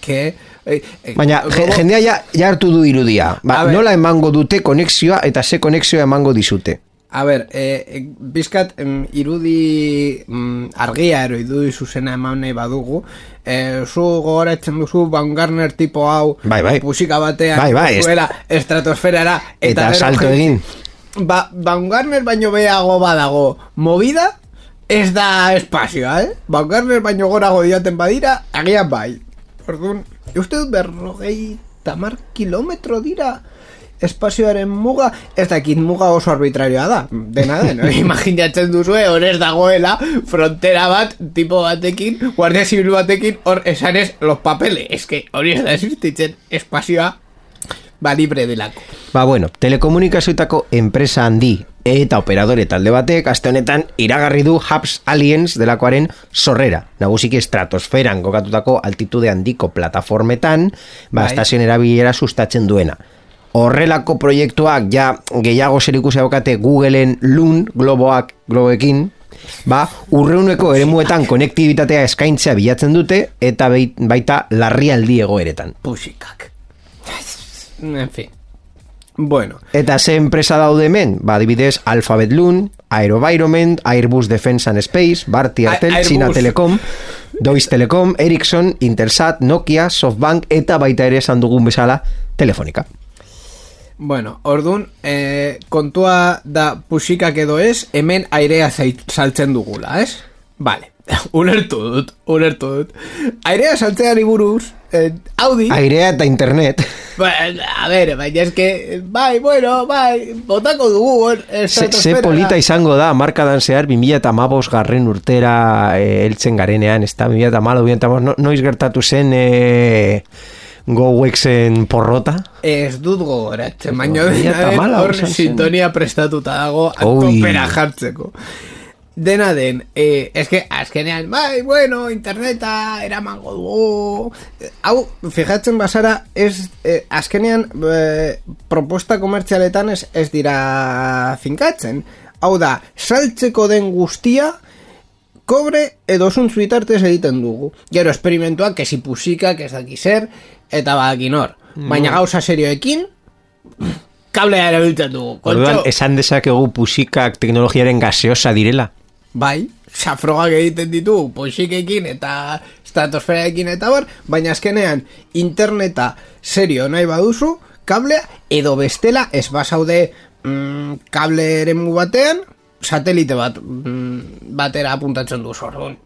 [0.00, 0.34] que...
[0.68, 3.38] Eh, eh, Baina gogo- jendea ja, ja hartu du irudia.
[3.42, 6.80] Ba, nola emango dute konexioa eta ze konexioa emango dizute.
[7.10, 13.02] A ber, eh, eh, bizkat em, irudi mm, argia ero irudi zuzena eman nahi badugu
[13.46, 16.80] eh, zu gogoratzen duzu Baumgartner tipo hau Bai, bai.
[16.82, 20.60] musika batean Bai, bai, zuela estratosferara Eta gero salto egin.
[21.24, 24.34] Ba, Baumgartner baino behago badago movida
[24.88, 26.34] ez da espazioa, eh?
[26.46, 29.16] Baumgartner baino gorago diaten badira agian bai
[29.66, 30.04] Orduan,
[30.36, 33.38] uste dut berrogei tamar kilometro dira
[34.00, 39.96] espazioaren muga, ez dakit muga oso arbitrarioa da, dena den, imaginatzen duzue, hor ez dagoela
[40.26, 45.74] frontera bat, tipo batekin, guardia zibil batekin, hor esanez los papeles, eske hori ez da
[45.74, 47.16] existitzen espazioa,
[48.00, 48.82] ba libre delako.
[49.12, 51.56] Ba bueno, telekomunikazioetako enpresa handi
[51.88, 56.84] eta operadore talde batek aste honetan iragarri du Hubs Aliens delakoaren sorrera.
[57.00, 60.70] Nagusiki estratosferan kokatutako altitude handiko plataformetan,
[61.10, 61.62] ba, Bai.
[61.62, 62.98] erabilera sustatzen duena.
[63.58, 65.08] Horrelako proiektuak ja
[65.42, 69.08] gehiago zerikusia daukate Googleen Loon globoak globoekin,
[69.66, 69.80] ba,
[70.14, 73.68] urreuneko eremuetan konektibitatea eskaintzea bilatzen dute eta
[74.10, 75.74] baita larrialdi egoeretan.
[75.82, 76.50] Pusikak.
[77.82, 78.30] En fin.
[79.20, 81.16] Bueno, Eta ze enpresa daude hemen?
[81.22, 86.04] Ba, adibidez, Alphabet Loon, Aerovironment, Airbus Defense and Space, Barti A- Airtel.
[86.04, 86.78] China Telecom,
[87.40, 92.00] Deutsche Telekom, Ericsson, Intelsat, Nokia, Softbank eta baita ere esan dugun bezala
[92.36, 92.86] Telefonica.
[93.98, 100.22] Bueno, ordun eh, kontua da puxikak edo ez, hemen airea saltzen dugula, ez?
[100.58, 100.92] Vale,
[101.38, 102.94] ulertu dut, ulertu dut.
[103.44, 105.12] Airea saltzeari buruz, eh,
[105.44, 105.68] Audi...
[105.74, 106.84] Airea eta internet.
[107.18, 107.32] Ba,
[107.82, 112.22] a ver, baina eske, bai, bueno, bai, botako dugu, eh, Ze, ze estratosferara.
[112.22, 114.32] polita izango da, markadan zehar, 2000 eta
[114.70, 120.22] garren urtera eh, heltzen garenean, ez da, 2000 eta malo, no, noiz gertatu zen eh,
[120.88, 122.38] GoWexen porrota?
[122.64, 127.26] Ez dut gogoratzen, baina dena hor sintonia prestatuta dago Oi.
[127.26, 128.32] topera jartzeko.
[129.18, 134.32] Dena den, eh, eske azkenean, bai, bueno, interneta eramango dugu.
[134.86, 142.04] Hau, fijatzen basara, ez, eh, azkenean eh, proposta komertzialetan ez, ez dira finkatzen.
[142.40, 144.52] Hau da, saltzeko den guztia,
[145.48, 147.72] kobre edo zuntz bitartez egiten dugu.
[147.90, 150.28] Gero esperimentuak, kesi pusikak, ez daki zer,
[150.70, 151.54] eta badakin hor.
[151.78, 153.06] Baina gauza serioekin,
[154.34, 155.38] kablea erabiltzen dugu.
[155.46, 158.90] Orduan, esan dezakegu pusikak teknologiaren gaseosa direla.
[159.38, 165.04] bai, safrogak egiten ditu, pusikekin eta estratosferaekin eta bar, baina azkenean
[165.38, 167.52] interneta serio nahi baduzu,
[167.84, 170.00] kablea edo bestela ez basaude
[170.42, 172.42] mm, kable eremu batean,
[172.80, 175.96] satelite bat mm, batera apuntatzen du orduan.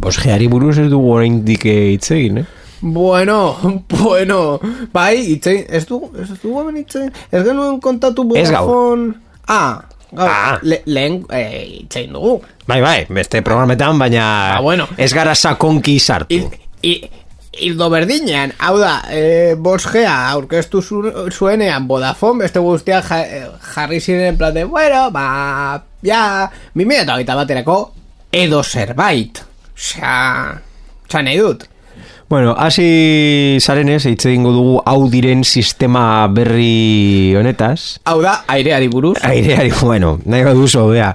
[0.00, 2.46] Bosgeari buruz ez dugu oraindik hitz egin, eh?
[2.82, 3.56] Bueno,
[3.88, 4.60] bueno,
[4.92, 8.24] bai, itzein, ez dugu, ez dugu hemen itzein, ez genuen kontatu.
[8.28, 9.14] Vodafone...
[9.46, 10.58] Ah, gaur, Ah.
[10.62, 12.40] le, lehen eh, itzein dugu.
[12.66, 14.88] Bai, bai, beste programetan, baina Ah, bueno.
[14.98, 16.34] ez gara sakonki sartu.
[16.34, 16.48] Il,
[16.82, 17.10] i,
[17.62, 23.42] Ildo berdinean, hau da, e, bosgea aurkeztu zu, zuenean Vodafone, beste guztia ja, eh,
[23.74, 27.76] jarri ziren en plan de, bueno, ba, ja, 2008 baterako,
[28.32, 29.42] edo zerbait.
[29.76, 30.62] Osea,
[31.06, 31.66] osea nahi dut.
[32.32, 37.98] Bueno, hasi zarenez, hitz egingo dugu Audiren sistema berri honetaz.
[38.08, 39.18] Hau da, aireari buruz.
[39.20, 41.10] Aireari, bueno, nahi baduzu, bea.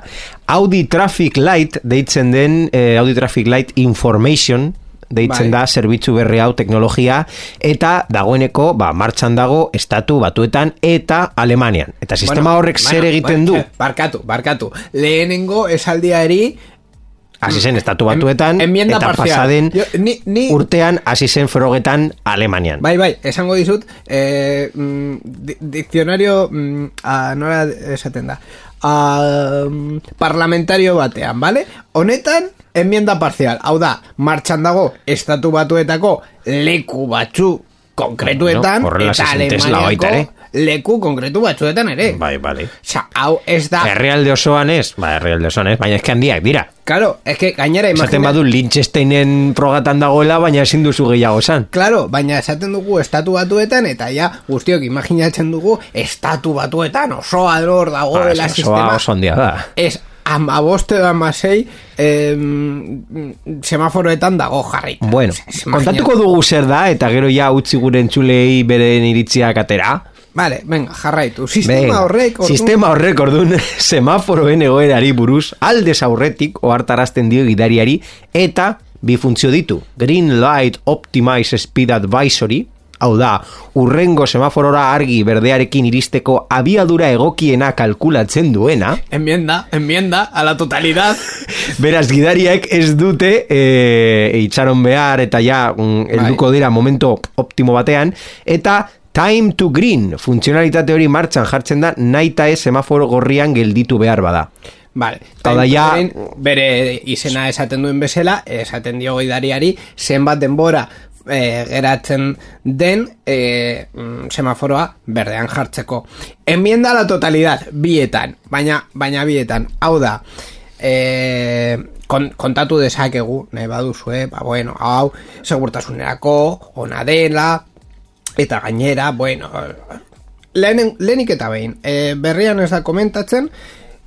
[0.46, 4.76] Audi Traffic Light deitzen den, eh, Audi Traffic Light Information,
[5.10, 5.62] deitzen Bai.
[5.62, 7.24] da zerbitzu berri hau teknologia
[7.64, 11.96] eta dagoeneko ba, martxan dago estatu batuetan eta Alemanian.
[12.00, 13.56] Eta sistema horrek zer egiten du?
[13.58, 14.70] eh, Barkatu, barkatu.
[14.94, 16.58] Lehenengo esaldiari
[17.40, 19.28] Hasi zen estatu batuetan En- eta parcial.
[19.28, 22.82] pasaden Jo, ni- ni- urtean hasi zen frogetan Alemanian.
[22.82, 28.40] Bai, bai, esango dizut, eh, mm, di- diccionario, mm, a, nola esaten da,
[28.82, 31.66] a, mm, parlamentario batean, vale?
[31.94, 37.62] Honetan, enmienda parcial, hau da, martxan dago, estatu batuetako leku batzu
[37.96, 40.34] konkretuetan, Bueno, eta baita Alemaniako.
[40.58, 42.14] Leku konkretu batzuetan ere.
[42.20, 42.66] Bai, bai.
[42.82, 43.84] Osa, hau ez da...
[43.92, 44.94] Herrialde osoan ez?
[44.98, 46.66] Ba, herrialde osoan ez, baina eske handiak dira.
[46.88, 48.28] Claro, es que gainera Esaten imagina...
[48.30, 51.68] badu Lynchesteinen frogatan dagoela, baina ezin duzu gehiago esan.
[51.72, 57.92] Claro, baina esaten dugu estatu batuetan eta ja guztiok imaginatzen dugu estatu batuetan oso adror
[57.92, 58.96] Ba, dagoela oso- sistema.
[58.96, 59.50] oso handia da.
[59.76, 61.62] Ez amaboste edo amasei
[61.98, 63.04] em,
[63.64, 64.98] semaforoetan dago jarri.
[65.02, 65.34] Bueno,
[65.72, 69.98] kontatuko dugu zer da, eta gero ja utzi gure entzulei beren iritziak atera.
[70.38, 71.48] Vale, venga, jarraitu.
[71.50, 72.36] Sistema Venga, horrek...
[72.38, 73.56] orduan- Sistema horrek ordun
[73.90, 77.96] semaforoen egoerari buruz aldez aurretik ohartarazten dio gidariari
[78.38, 79.80] eta bi funtzio ditu.
[79.98, 82.60] Green Light Optimize Speed Advisory,
[83.00, 83.32] hau da,
[83.78, 91.18] urrengo semaforora argi berdearekin iristeko abiadura egokiena kalkulatzen duena, Enmienda, enmienda, a la totalidad.
[91.84, 93.62] Beraz, gidariek ez dute e,
[94.44, 98.14] itxaron behar eta ja mm, helduko dira momento optimo batean
[98.46, 98.80] eta
[99.18, 104.44] time to green funtzionalitate hori martxan jartzen da naita ez semaforo gorrian gelditu behar bada.
[104.94, 105.94] Vale, Hau ja-
[106.38, 110.84] bere izena esaten duen bezala, esaten dio gidariari, zenbat denbora
[111.26, 113.88] e, geratzen den e,
[114.30, 116.06] semaforoa berdean jartzeko.
[116.46, 120.22] Enmienda la totalidad, bietan, baina, baina bietan, hau da,
[120.80, 121.78] e,
[122.08, 127.66] kon, kontatu dezakegu, nahi baduzue, ba, bueno, hau, segurtasunerako, ona dela,
[128.38, 129.50] eta gainera, bueno,
[130.54, 133.50] lehen, lehenik eta behin, e, berrian ez da komentatzen,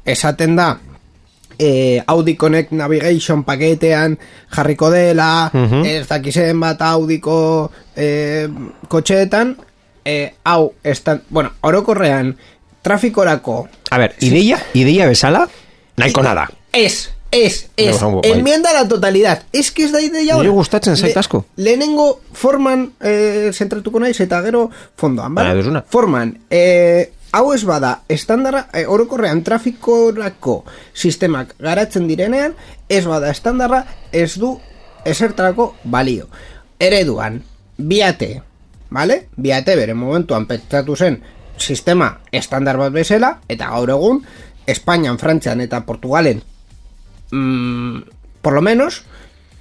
[0.04, 0.70] esaten da,
[1.58, 4.16] e, Audi Connect Navigation paketean
[4.54, 5.50] jarriko dela,
[5.84, 8.48] ez dakizen bat Audiko e,
[8.88, 9.56] kotxeetan,
[10.04, 12.36] e, hau, estan, bueno, orokorrean,
[12.82, 15.48] trafikorako, A ber, ideia, ideia bezala,
[15.98, 16.46] nahiko nada.
[16.72, 18.20] Ez, Ez, ez, bai.
[18.24, 19.44] enmienda a la totalidad.
[19.52, 20.54] Ez que ez da ideia Niri hor.
[20.56, 21.44] gustatzen zait asko.
[21.56, 25.62] lehenengo forman eh, zentratuko naiz eta gero fondoan, Bai, bale?
[25.62, 25.84] duzuna.
[25.88, 32.56] Forman, eh, hau ez bada, estandara, eh, orokorrean trafikorako sistemak garatzen direnean,
[32.88, 34.58] ez bada estandarra, ez du
[35.04, 36.26] esertarako balio.
[36.80, 37.44] Ereduan,
[37.78, 38.42] biate,
[38.90, 39.28] bale?
[39.36, 41.22] Biate bere momentuan pentsatu zen
[41.56, 44.24] sistema estandar bat bezala, eta gaur egun,
[44.66, 46.42] Espainian, Frantzian eta Portugalen
[47.30, 48.02] mm,
[48.42, 49.04] por lo menos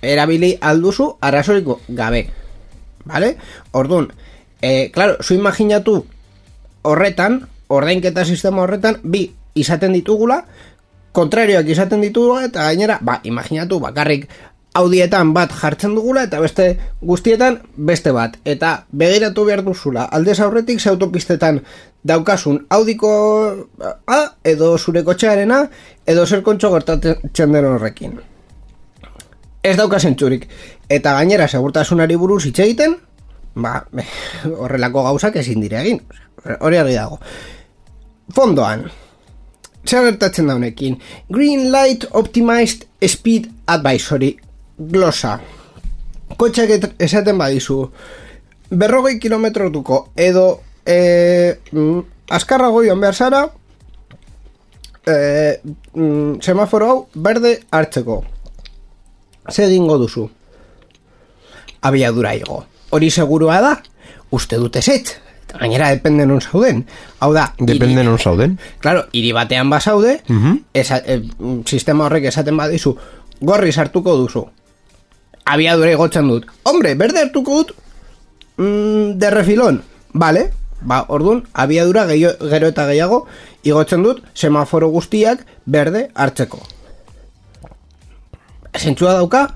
[0.02, 2.30] erabili alduzu arazoiko gabe
[3.10, 3.38] vale?
[3.72, 4.14] Orduan,
[4.62, 6.06] eh, claro, zu imaginatu
[6.82, 10.46] horretan, ordainketa sistema horretan, bi izaten ditugula,
[11.12, 14.30] kontrarioak izaten ditugula, eta gainera, ba, imaginatu bakarrik
[14.78, 18.38] audietan bat jartzen dugula, eta beste guztietan beste bat.
[18.46, 21.64] Eta begiratu behar duzula, aldez aurretik ze autopistetan
[22.04, 23.10] daukasun audiko
[24.08, 25.64] A, edo zure kotxearena,
[26.08, 28.20] edo zer kontxo gertatzen den horrekin
[29.64, 30.48] ez dauka zentzurik.
[30.90, 32.96] Eta gainera, segurtasunari buruz hitz egiten,
[33.60, 33.84] ba,
[34.64, 36.00] horrelako gauzak ezin dire egin.
[36.64, 37.20] Hori argi dago.
[38.36, 38.86] Fondoan,
[39.86, 40.96] zer gertatzen da honekin?
[41.30, 44.38] Green Light Optimized Speed Advisory
[44.78, 45.40] glosa.
[46.38, 47.82] Kotxeak et- esaten badizu,
[48.72, 53.44] berrogei kilometrotuko edo e, mm, askarrago joan behar zara,
[55.06, 55.62] e,
[55.94, 58.24] mm, semaforo hau berde hartzeko.
[59.50, 60.30] Ze egingo duzu?
[61.82, 62.66] Abiadura igo.
[62.90, 63.76] Hori segurua da?
[64.32, 65.20] Uste dute zet.
[65.60, 66.86] Gainera depende non zauden.
[67.20, 68.60] Hau da, Depende non zauden.
[68.80, 70.20] Claro, hiri batean bazaude,
[70.74, 72.96] esa, e, mm, sistema horrek esaten badizu,
[73.42, 74.48] gorri sartuko duzu.
[75.46, 76.46] Abiadura igotzen dut.
[76.64, 77.76] Hombre, berde hartuko dut,
[78.58, 79.84] mm, de refilón.
[80.14, 83.26] Vale, ba, orduan, abiadura gehiago, gero eta gehiago,
[83.64, 86.62] igotzen dut, semaforo guztiak berde hartzeko.
[88.78, 89.48] Zentzua dauka?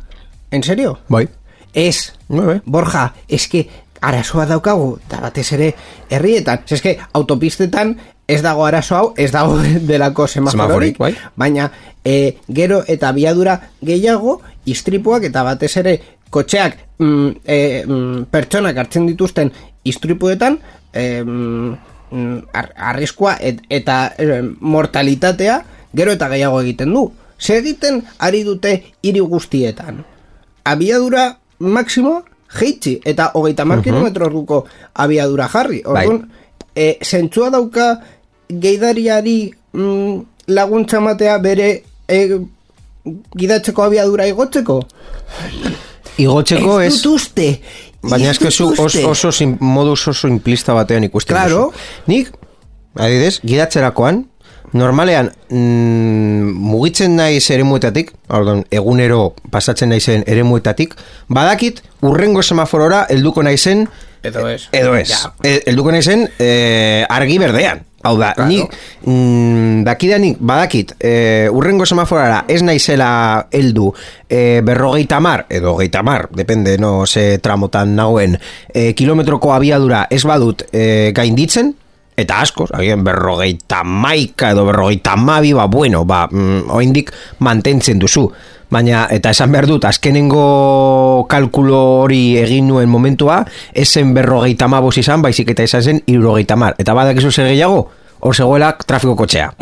[0.51, 0.97] En serio?
[1.09, 1.27] Bai.
[1.73, 2.59] Ez, Bai, bai.
[2.65, 3.67] Borja, eske
[4.03, 5.73] arazoa daukagu, eta batez ere
[6.11, 6.65] herrietan.
[6.65, 7.95] Ez eske autopistetan
[8.27, 9.57] ez dago arazo hau, ez dago
[9.89, 11.13] delako semafororik, Semaforik, bai.
[11.35, 11.69] baina
[12.03, 15.97] e, gero eta abiadura gehiago, istripuak eta batez ere
[16.33, 19.51] kotxeak mm, e, mm, pertsonak hartzen dituzten
[19.83, 20.59] istripuetan,
[20.93, 21.75] e, mm,
[22.11, 25.59] mm, ar- arriskua et, eta e, mortalitatea
[25.93, 27.11] gero eta gehiago egiten du.
[27.39, 30.03] Ze egiten ari dute hiri guztietan?
[30.63, 32.23] abiadura maksimo
[32.59, 35.81] jeitsi eta hogeita mar kilometro orduko abiadura jarri.
[35.85, 36.29] Orduan,
[36.75, 38.01] e, zentzua dauka
[38.49, 41.69] geidariari mm, laguntza matea bere
[42.07, 42.39] e,
[43.37, 44.81] gidatzeko abiadura igotzeko?
[46.17, 46.93] Igotzeko ez...
[47.01, 47.49] dut uste.
[48.03, 51.71] Baina Ez eske zu oso, oso sim, modus oso implista batean ikusten Claro.
[51.71, 51.83] duzu.
[52.07, 52.31] Nik,
[52.99, 54.25] adidez, gidatzerakoan,
[54.73, 60.97] normalean mm, mugitzen naiz eremuetatik, orduan, egunero pasatzen naizen eremuetatik,
[61.29, 63.87] badakit urrengo semaforora helduko naizen
[64.23, 64.69] Edo ez.
[64.71, 65.09] Edo ez.
[65.09, 65.33] Ja.
[65.43, 67.81] E, helduko naizen e, argi berdean.
[68.03, 68.49] Hau da, Claro.
[68.49, 68.73] nik,
[69.07, 73.93] mm, dakidanik, badakit, e, urrengo semaforara ez naizela heldu
[74.27, 78.37] e, berrogeita mar, edo geita mar, depende, no, ze tramotan nagoen,
[78.73, 81.73] e, kilometroko abiadura ez badut e, gainditzen,
[82.17, 88.27] eta askoz, agian berrogeita maika edo berrogeita mabi, ba, bueno, ba, mm, oindik mantentzen duzu.
[88.73, 95.21] Baina, eta esan behar dut, azkenengo kalkulo hori egin nuen momentua, esen berrogeita mabos izan,
[95.21, 96.73] baizik eta izan zen irurogeita mar.
[96.81, 97.83] Eta badakizu zer gehiago,
[98.19, 99.51] hor zegoela trafiko kotxea.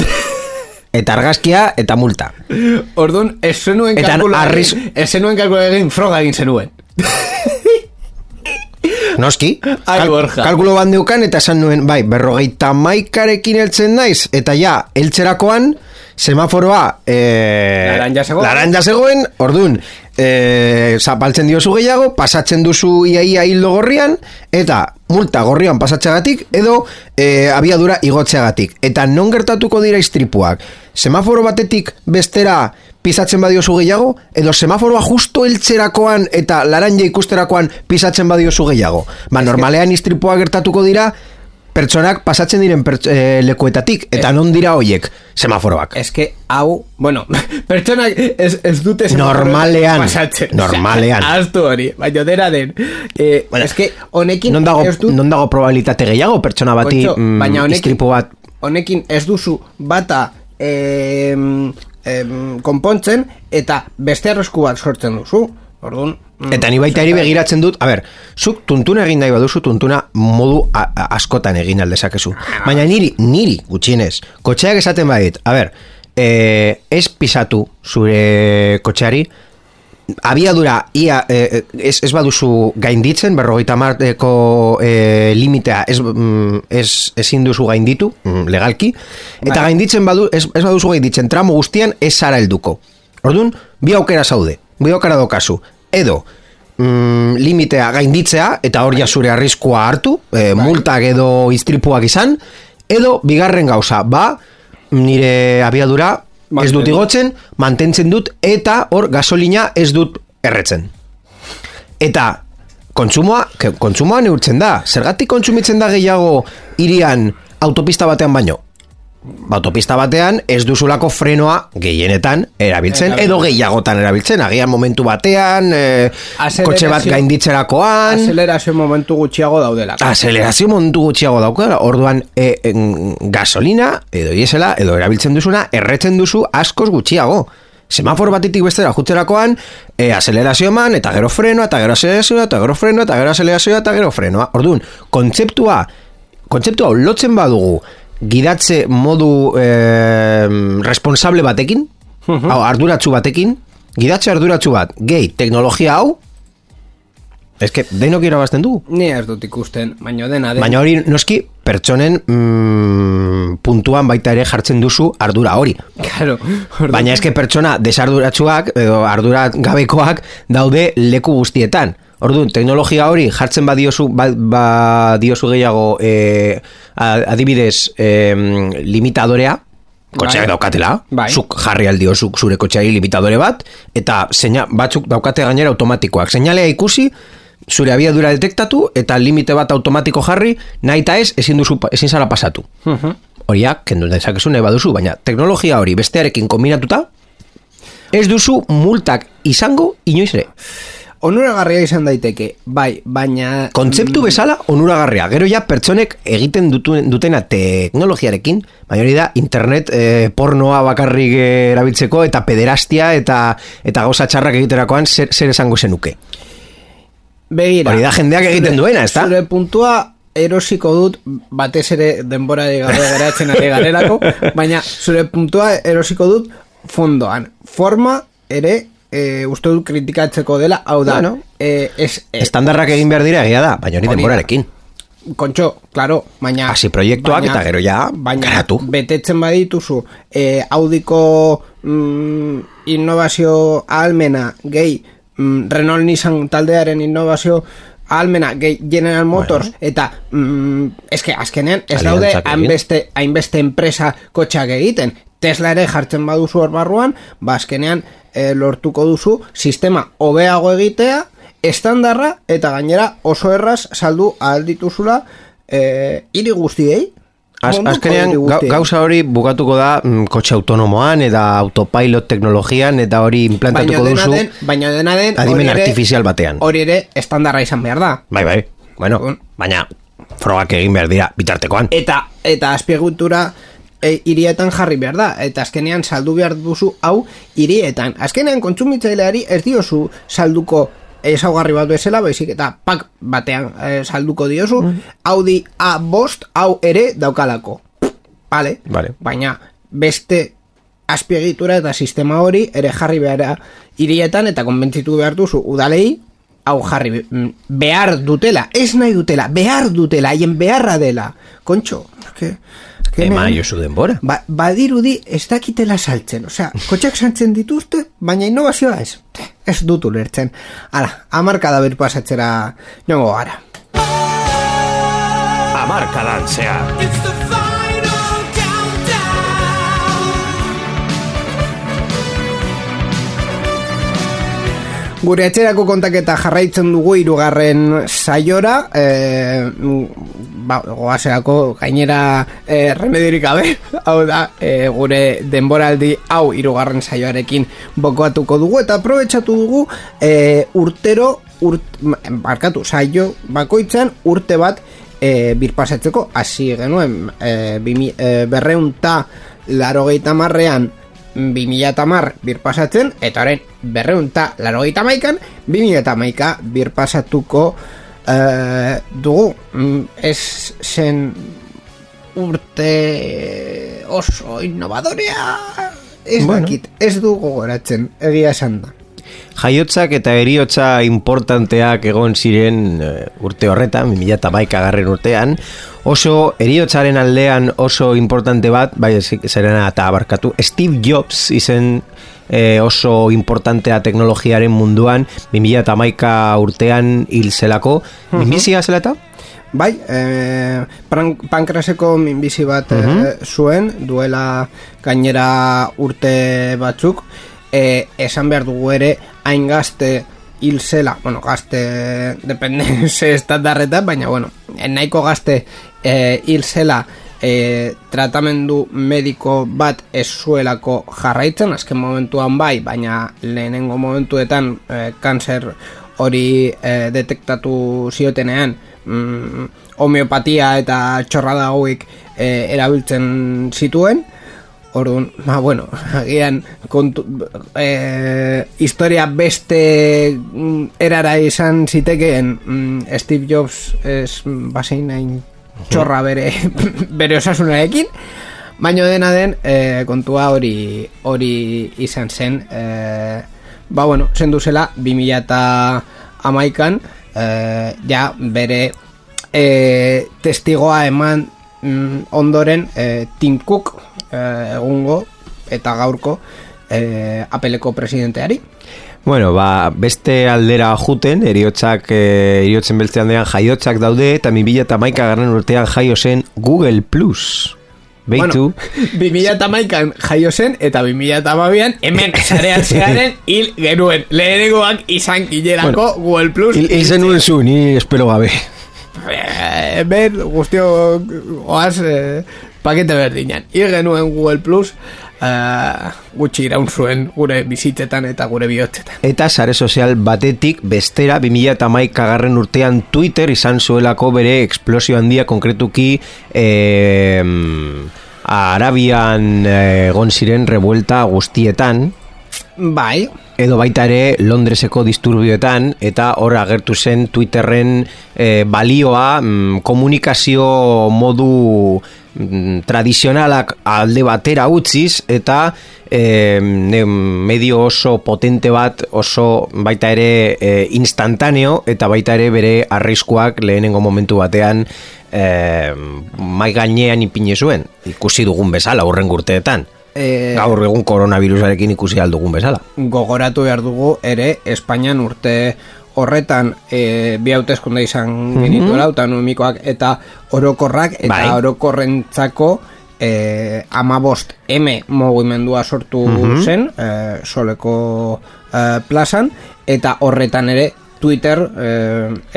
[0.92, 2.34] Eta argazkia eta multa.
[3.00, 6.72] Orduan, ez zenuen kalkula arris- egin, ez zenuen kalkula egin froga egin zenuen.
[9.17, 10.43] Noski, Ai, Borja.
[10.43, 15.74] kalkulo bandeukan eta esan nuen, bai, berrogeita maikarekin heltzen naiz, eta ja, heltzerakoan,
[16.21, 17.17] semaforoa e,
[17.89, 18.43] Laranja zegoen.
[18.45, 19.80] laranja zegoen, ordun
[20.17, 24.17] e, zapaltzen diozu gehiago, pasatzen duzu iaia hildo gorrian,
[24.52, 26.86] eta multa gorrian pasatxagatik, edo
[27.17, 28.78] e, abiadura igotzeagatik.
[28.82, 30.62] Eta non gertatuko dira istripuak?
[30.93, 32.71] Semaforo batetik bestera
[33.02, 39.06] pisatzen badiozu gehiago, edo semaforoa justo heltzerakoan eta laranja ikusterakoan pisatzen badiozu gehiago.
[39.32, 41.12] Ba, normalean istripuak gertatuko dira,
[41.74, 45.06] pertsonak pasatzen diren perts- eh, lekuetatik, eta non dira hoiek
[45.40, 45.94] semaforoak.
[46.14, 47.26] Que, hau, bueno,
[47.70, 50.50] pertsonak ez, ez dute Normalean, pasatzen.
[50.54, 51.24] normalean.
[51.38, 52.74] Aztu hori, baina dera den.
[53.18, 55.14] Eh, Bueno, que, honekin non dago, dut...
[55.16, 58.30] non dago probabilitate gehiago pertsona bati Kontxo, mm, baina honekin, bat
[58.62, 61.72] honekin ez duzu bata em,
[62.06, 65.49] em, konpontzen eta beste arrisku bat sortzen duzu.
[65.82, 68.04] Orduan, mm, Eta ni baita eri begiratzen dut, a ber,
[68.38, 72.36] zuk tuntuna egin nahi baduzu, tuntuna modu a, a- askotan egin aldezakezu.
[72.68, 75.72] Baina niri, niri, gutxienez, kotxeak esaten badit, a ber,
[76.16, 79.24] e, ez pisatu zure kotxeari,
[80.24, 84.32] abiadura ia eh, ez, ez baduzu gainditzen berrogeita marteko
[84.84, 88.93] eh, limitea ez, mm, ez, ezin duzu gainditu mm, legalki.
[89.41, 89.70] Eta Bai.
[89.72, 92.80] gainditzen badu ez, ez baduzu gainditzen tramo guztian ez zara helduko.
[93.24, 95.59] Orduan, bi aukera zaude bi aukera dokazu
[95.93, 96.22] edo
[96.78, 102.38] mm, limitea gainditzea eta hor zure arriskua hartu e, multak edo istripuak izan.
[102.89, 104.38] Edo bigarren gauza ba
[104.91, 106.24] nire abiadura
[106.64, 110.89] ez dut igotzen, mantentzen dut eta hor gasolina ez dut erretzen.
[112.02, 112.26] Eta
[112.97, 113.45] kontsumoa,
[113.80, 114.82] kontsumoa neurtzen da.
[114.86, 116.43] Zergatik kontsumitzen da gehiago
[116.82, 117.30] irian
[117.62, 118.60] autopista batean baino?
[119.22, 124.41] Autopista batean ez duzulako frenoa gehienetan erabiltzen edo gehiagotan erabiltzen.
[124.41, 126.09] Agian momentu batean, e,
[126.65, 129.99] kotxe bat gainditzerakoan, Azelerazio momentu gutxiago daudela.
[130.01, 136.41] Azelerazio montu gutxiago daukara, orduan e, en, gasolina, edo diesela, edo erabiltzen duzuna, erretzen duzu
[136.49, 137.43] askoz gutxiago.
[137.91, 139.53] Semafor batetik bestera jutzerakoan,
[139.99, 143.86] e, azelerazio eman, eta gero frenoa, eta gero azelerazioa, eta gero frenoa, eta gero azelerazioa,
[143.86, 144.49] eta gero frenoa.
[144.57, 144.82] Orduan,
[145.13, 145.84] kontzeptua,
[146.49, 147.82] kontzeptua lotzen badugu,
[148.22, 149.67] gidatze modu e,
[150.86, 151.88] responsable batekin,
[152.28, 153.55] hau, arduratsu batekin,
[153.97, 156.17] gidatze arduratsu bat, gehi, teknologia hau,
[157.61, 158.84] eske, denok irabazten dugu.
[158.89, 160.61] Ni ez dut ikusten, baino dena den.
[160.63, 165.76] Baina hori noski pertsonen mm, puntuan baita ere jartzen duzu ardura hori.
[166.01, 166.38] Claro.
[166.80, 171.93] ordu- Baina eske pertsona desaarduratsuak edo ardurat gabekoak daude leku guztietan.
[172.22, 176.59] Orduan, teknologia hori jartzen badiozu, ba, badiozu gehiago e,
[176.95, 178.11] adibidez e,
[178.86, 179.55] limitadorea,
[180.13, 180.49] kotxeak Bai.
[180.51, 181.30] daukatela, Bai.
[181.32, 183.63] zuk jarri aldiozuk zure kotxeari limitadore bat,
[183.97, 186.30] eta seina, batzuk daukate gainera automatikoak.
[186.30, 187.07] Seinalea ikusi,
[187.69, 190.53] zure abiadura detektatu, eta limite bat automatiko jarri,
[190.84, 192.65] nahi eta ez, ezin, duzu, ezin zara pasatu.
[192.86, 193.17] Mhm.
[193.47, 197.07] Horiak, kendu dezakezu nahi baduzu, baina teknologia hori bestearekin kombinatuta,
[198.13, 200.49] ez duzu multak izango inoiz ere.
[201.22, 203.67] Onuragarria izan daiteke, bai, baina...
[203.78, 205.28] Kontzeptu bezala onuragarria.
[205.30, 211.49] Gero ja pertsonek egiten dutu, dutena teknologiarekin, baina hori da internet eh, pornoa bakarrik eh,
[211.76, 213.41] erabiltzeko eta pederastia eta
[213.86, 216.15] eta gauza txarrak egiterakoan zer, zer esango zenuke.
[217.51, 217.93] Begira.
[217.93, 219.28] Hori da jendeak egiten duena, ezta?
[219.30, 219.93] Zure puntua
[220.34, 221.19] erosiko dut,
[221.51, 224.17] batez ere denbora gabe geratzen ari garelako,
[224.57, 226.49] baina zure puntua erosiko dut
[226.89, 227.51] fondoan.
[227.67, 228.80] Forma ere
[229.12, 231.39] e, uste dut kritikatzeko dela, hau da, Bueno.
[231.59, 234.66] e, es, e, Estandarrak egin behar dira egia da, baina hori denborarekin.
[235.36, 236.72] kontxo, claro, baina...
[236.72, 238.80] Hasi proiektuak eta gero ja baina garatu.
[238.82, 240.03] betetzen badituzu
[240.34, 245.03] e, audiko mm, innovazio almena gehi
[245.38, 247.64] mm, Renault Nissan taldearen innovazio
[248.09, 255.14] almena gehi General Motors eta mm, eske azkenean ez daude hainbeste, hainbeste enpresa kotxak egiten
[255.42, 261.24] Tesla ere jartzen baduzu hor barruan ba azkenean e, lortuko duzu sistema hobeago egitea
[261.66, 265.24] estandarra eta gainera oso erraz saldu ahal dituzula
[265.68, 265.82] e,
[266.34, 267.10] hiri guztiei
[267.62, 268.32] Az, azkenean
[268.66, 274.32] gauza hori bukatuko da mm, kotxe autonomoan eta autopilot teknologian eta hori implantatuko dena duzu
[274.34, 276.58] den, baina dena den adimen ere- artifizial batean.
[276.66, 278.10] Hori ere estandarra izan behar da.
[278.34, 278.58] Bai, bai.
[278.98, 279.20] Bueno,
[279.62, 279.84] baina
[280.42, 281.92] frogak egin behar dira bitartekoan.
[281.94, 283.44] Eta eta azpiegitura
[284.02, 285.30] e, hirietan jarri behar da.
[285.43, 287.26] Eta azkenean saldu behar duzu hau
[287.56, 288.16] hirietan.
[288.20, 290.89] Azkenean kontsumitzaileari ez diozu salduko
[291.24, 294.82] ezaugarri bat bezala, baizik eta pak batean eh, salduko diozu,
[295.24, 297.80] Audi A5 hau ere daukalako.
[298.52, 298.80] Vale?
[298.86, 299.14] Vale.
[299.20, 299.54] Baina
[299.91, 300.41] beste
[301.12, 303.62] azpiegitura eta sistema hori ere jarri behar
[303.99, 306.20] hirietan eta konbentzitu behar duzu udalei
[306.66, 311.34] hau jarri mm, behar dutela, ez nahi dutela, behar dutela, haien beharra dela.
[311.64, 312.06] Kontxo,
[312.38, 312.56] que,
[313.12, 314.20] que Ema jozu denbora.
[314.22, 319.18] Ba, badirudi ez dakitela saltzen, osea, kotxak saltzen dituzte, baina innovazioa ez.
[319.66, 320.51] Ez dut ulertzen.
[320.91, 322.76] Hala, amarka da pasatzera
[323.07, 323.59] jongo gara.
[325.82, 326.88] Amarkadan zehar.
[327.49, 329.32] Final countdown.
[335.22, 339.70] Gure etxerako kontaketa jarraitzen dugu irugarren saiora, e,
[340.68, 348.57] ba, goazerako gainera e, remediorik gabe, hau da, e, gure denboraldi hau irugarren saioarekin bokoatuko
[348.62, 349.86] dugu, eta aprobetsatu dugu
[350.22, 351.99] e, urtero, urt,
[352.41, 354.82] barkatu, saio bakoitzan urte bat
[355.22, 359.22] e, birpasatzeko, hasi genuen e, bimi, e, berreunta
[359.68, 360.89] larogeita marrean
[361.36, 367.66] 2010 birpasatzen, eta orain berreunta larogeita maikan, 2010 birpasatuko
[368.28, 369.55] eh, dugu.
[369.74, 371.34] Mm, Ez zen
[372.36, 375.57] urte oso innovadorea
[376.26, 376.61] Ez Bueno.
[376.61, 378.91] dakit, ez du gogoratzen, egia esan da.
[379.62, 385.56] Jaiotzak eta eriotza importanteak egon ziren eh, urte horretan, 2008 garren urtean,
[386.10, 392.00] oso eriotzaren aldean oso importante bat, bai zerena eta abarkatu, Steve Jobs izen
[392.50, 398.00] eh, oso importantea teknologiaren munduan, 2008 urtean hil zelako,
[398.32, 399.16] minbizia zela eta?
[399.72, 400.84] Bai, e,
[401.48, 403.00] pankraseko minbizi bat e,
[403.48, 404.68] zuen, duela
[405.04, 407.24] gainera urte batzuk,
[407.72, 410.11] e, esan behar dugu ere, hain gazte
[410.61, 414.51] hil zela, bueno, gazte depende ze estandarretan, baina bueno,
[414.89, 415.65] nahiko gazte
[416.03, 417.05] e, hil zela
[417.41, 425.72] e, tratamendu mediko bat ez zuelako jarraitzen, azken momentuan bai, baina lehenengo momentuetan e, kanser
[426.22, 429.65] hori e, detektatu ziotenean mm,
[430.01, 430.97] homeopatia eta
[431.28, 432.05] txorrada hauek
[432.38, 434.24] e, erabiltzen zituen
[434.94, 435.88] Orduan, ba, bueno,
[436.20, 437.24] agian kontu,
[437.80, 445.38] e, historia beste mm, erara izan zitekeen mm, Steve Jobs ez basein nahin
[445.89, 446.52] txorra bere,
[447.22, 448.12] bere osasunarekin
[448.82, 451.54] baino dena den e, kontua hori hori
[452.02, 452.84] izan zen e,
[453.89, 455.62] ba bueno, zendu zela 2000 eta
[456.50, 457.00] amaikan
[457.36, 457.46] e,
[458.10, 458.92] ja bere
[459.54, 461.46] e, testigoa eman
[461.82, 463.96] mm, ondoren e, Tim Cook
[464.30, 464.42] e,
[464.78, 465.24] egungo
[465.70, 466.40] eta gaurko
[466.90, 468.62] e, apeleko presidenteari
[469.24, 474.98] Bueno, ba, beste aldera juten, eriotzak, e, eriotzen beltze aldean jaiotzak daude, eta 2000 eta
[474.98, 477.78] maika garren urtean jaio zen Google Plus.
[478.26, 483.74] Beitu, Bueno, 2000 eta maikan jaio zen eta 2000 eta amabian hemen zarean zearen hil
[483.78, 488.52] genuen lehenengoak izan gilerako Google Plus hil zenuen zu, ni espero gabe.
[489.28, 490.86] Eh, Ben, guztio
[491.68, 492.43] oaz eh,
[492.82, 494.93] pakete berdinan hil genuen Google Plus
[495.41, 499.20] eh, gutxi iraun zuen gure bizitzetan eta gure bihotzetan.
[499.28, 505.20] Eta sare sozial batetik bestera 2000 eta maika garren urtean Twitter izan zuelako bere eksplosio
[505.20, 506.16] handia konkretuki
[506.53, 507.43] eh,
[508.51, 512.09] Arabian egon ziren revuelta guztietan
[512.78, 513.28] Bai,
[513.62, 518.02] edo baita ere Londreseko disturbioetan eta hor agertu zen Twitterren
[518.36, 520.66] eh, balioa mm, komunikazio
[521.14, 521.99] modu
[522.34, 525.74] mm, tradizionalak alde batera utziz eta
[526.12, 533.62] ne- medio oso potente bat oso baita ere eh, instantaneo eta baita ere bere arriskuak
[533.64, 534.86] lehenengo momentu batean
[535.32, 535.93] eh,
[536.38, 537.86] mai gainean ipine zuen.
[538.06, 542.82] Ikusi dugun bezala urren urteetan eh, gaur egun koronavirusarekin ikusi aldugun bezala.
[542.97, 545.76] Gogoratu behar dugu ere Espainian urte
[546.16, 550.18] horretan e, bi hauteskunde izan genituela autonomikoak eta
[550.57, 551.45] orokorrak eta Bai.
[551.55, 552.72] orokorrentzako
[553.20, 556.26] e, amabost M mugimendua sortu
[556.64, 557.07] zen e,
[557.43, 558.41] soleko
[558.74, 559.51] e, plazan
[559.88, 560.91] eta horretan ere
[561.22, 561.89] Twitter e,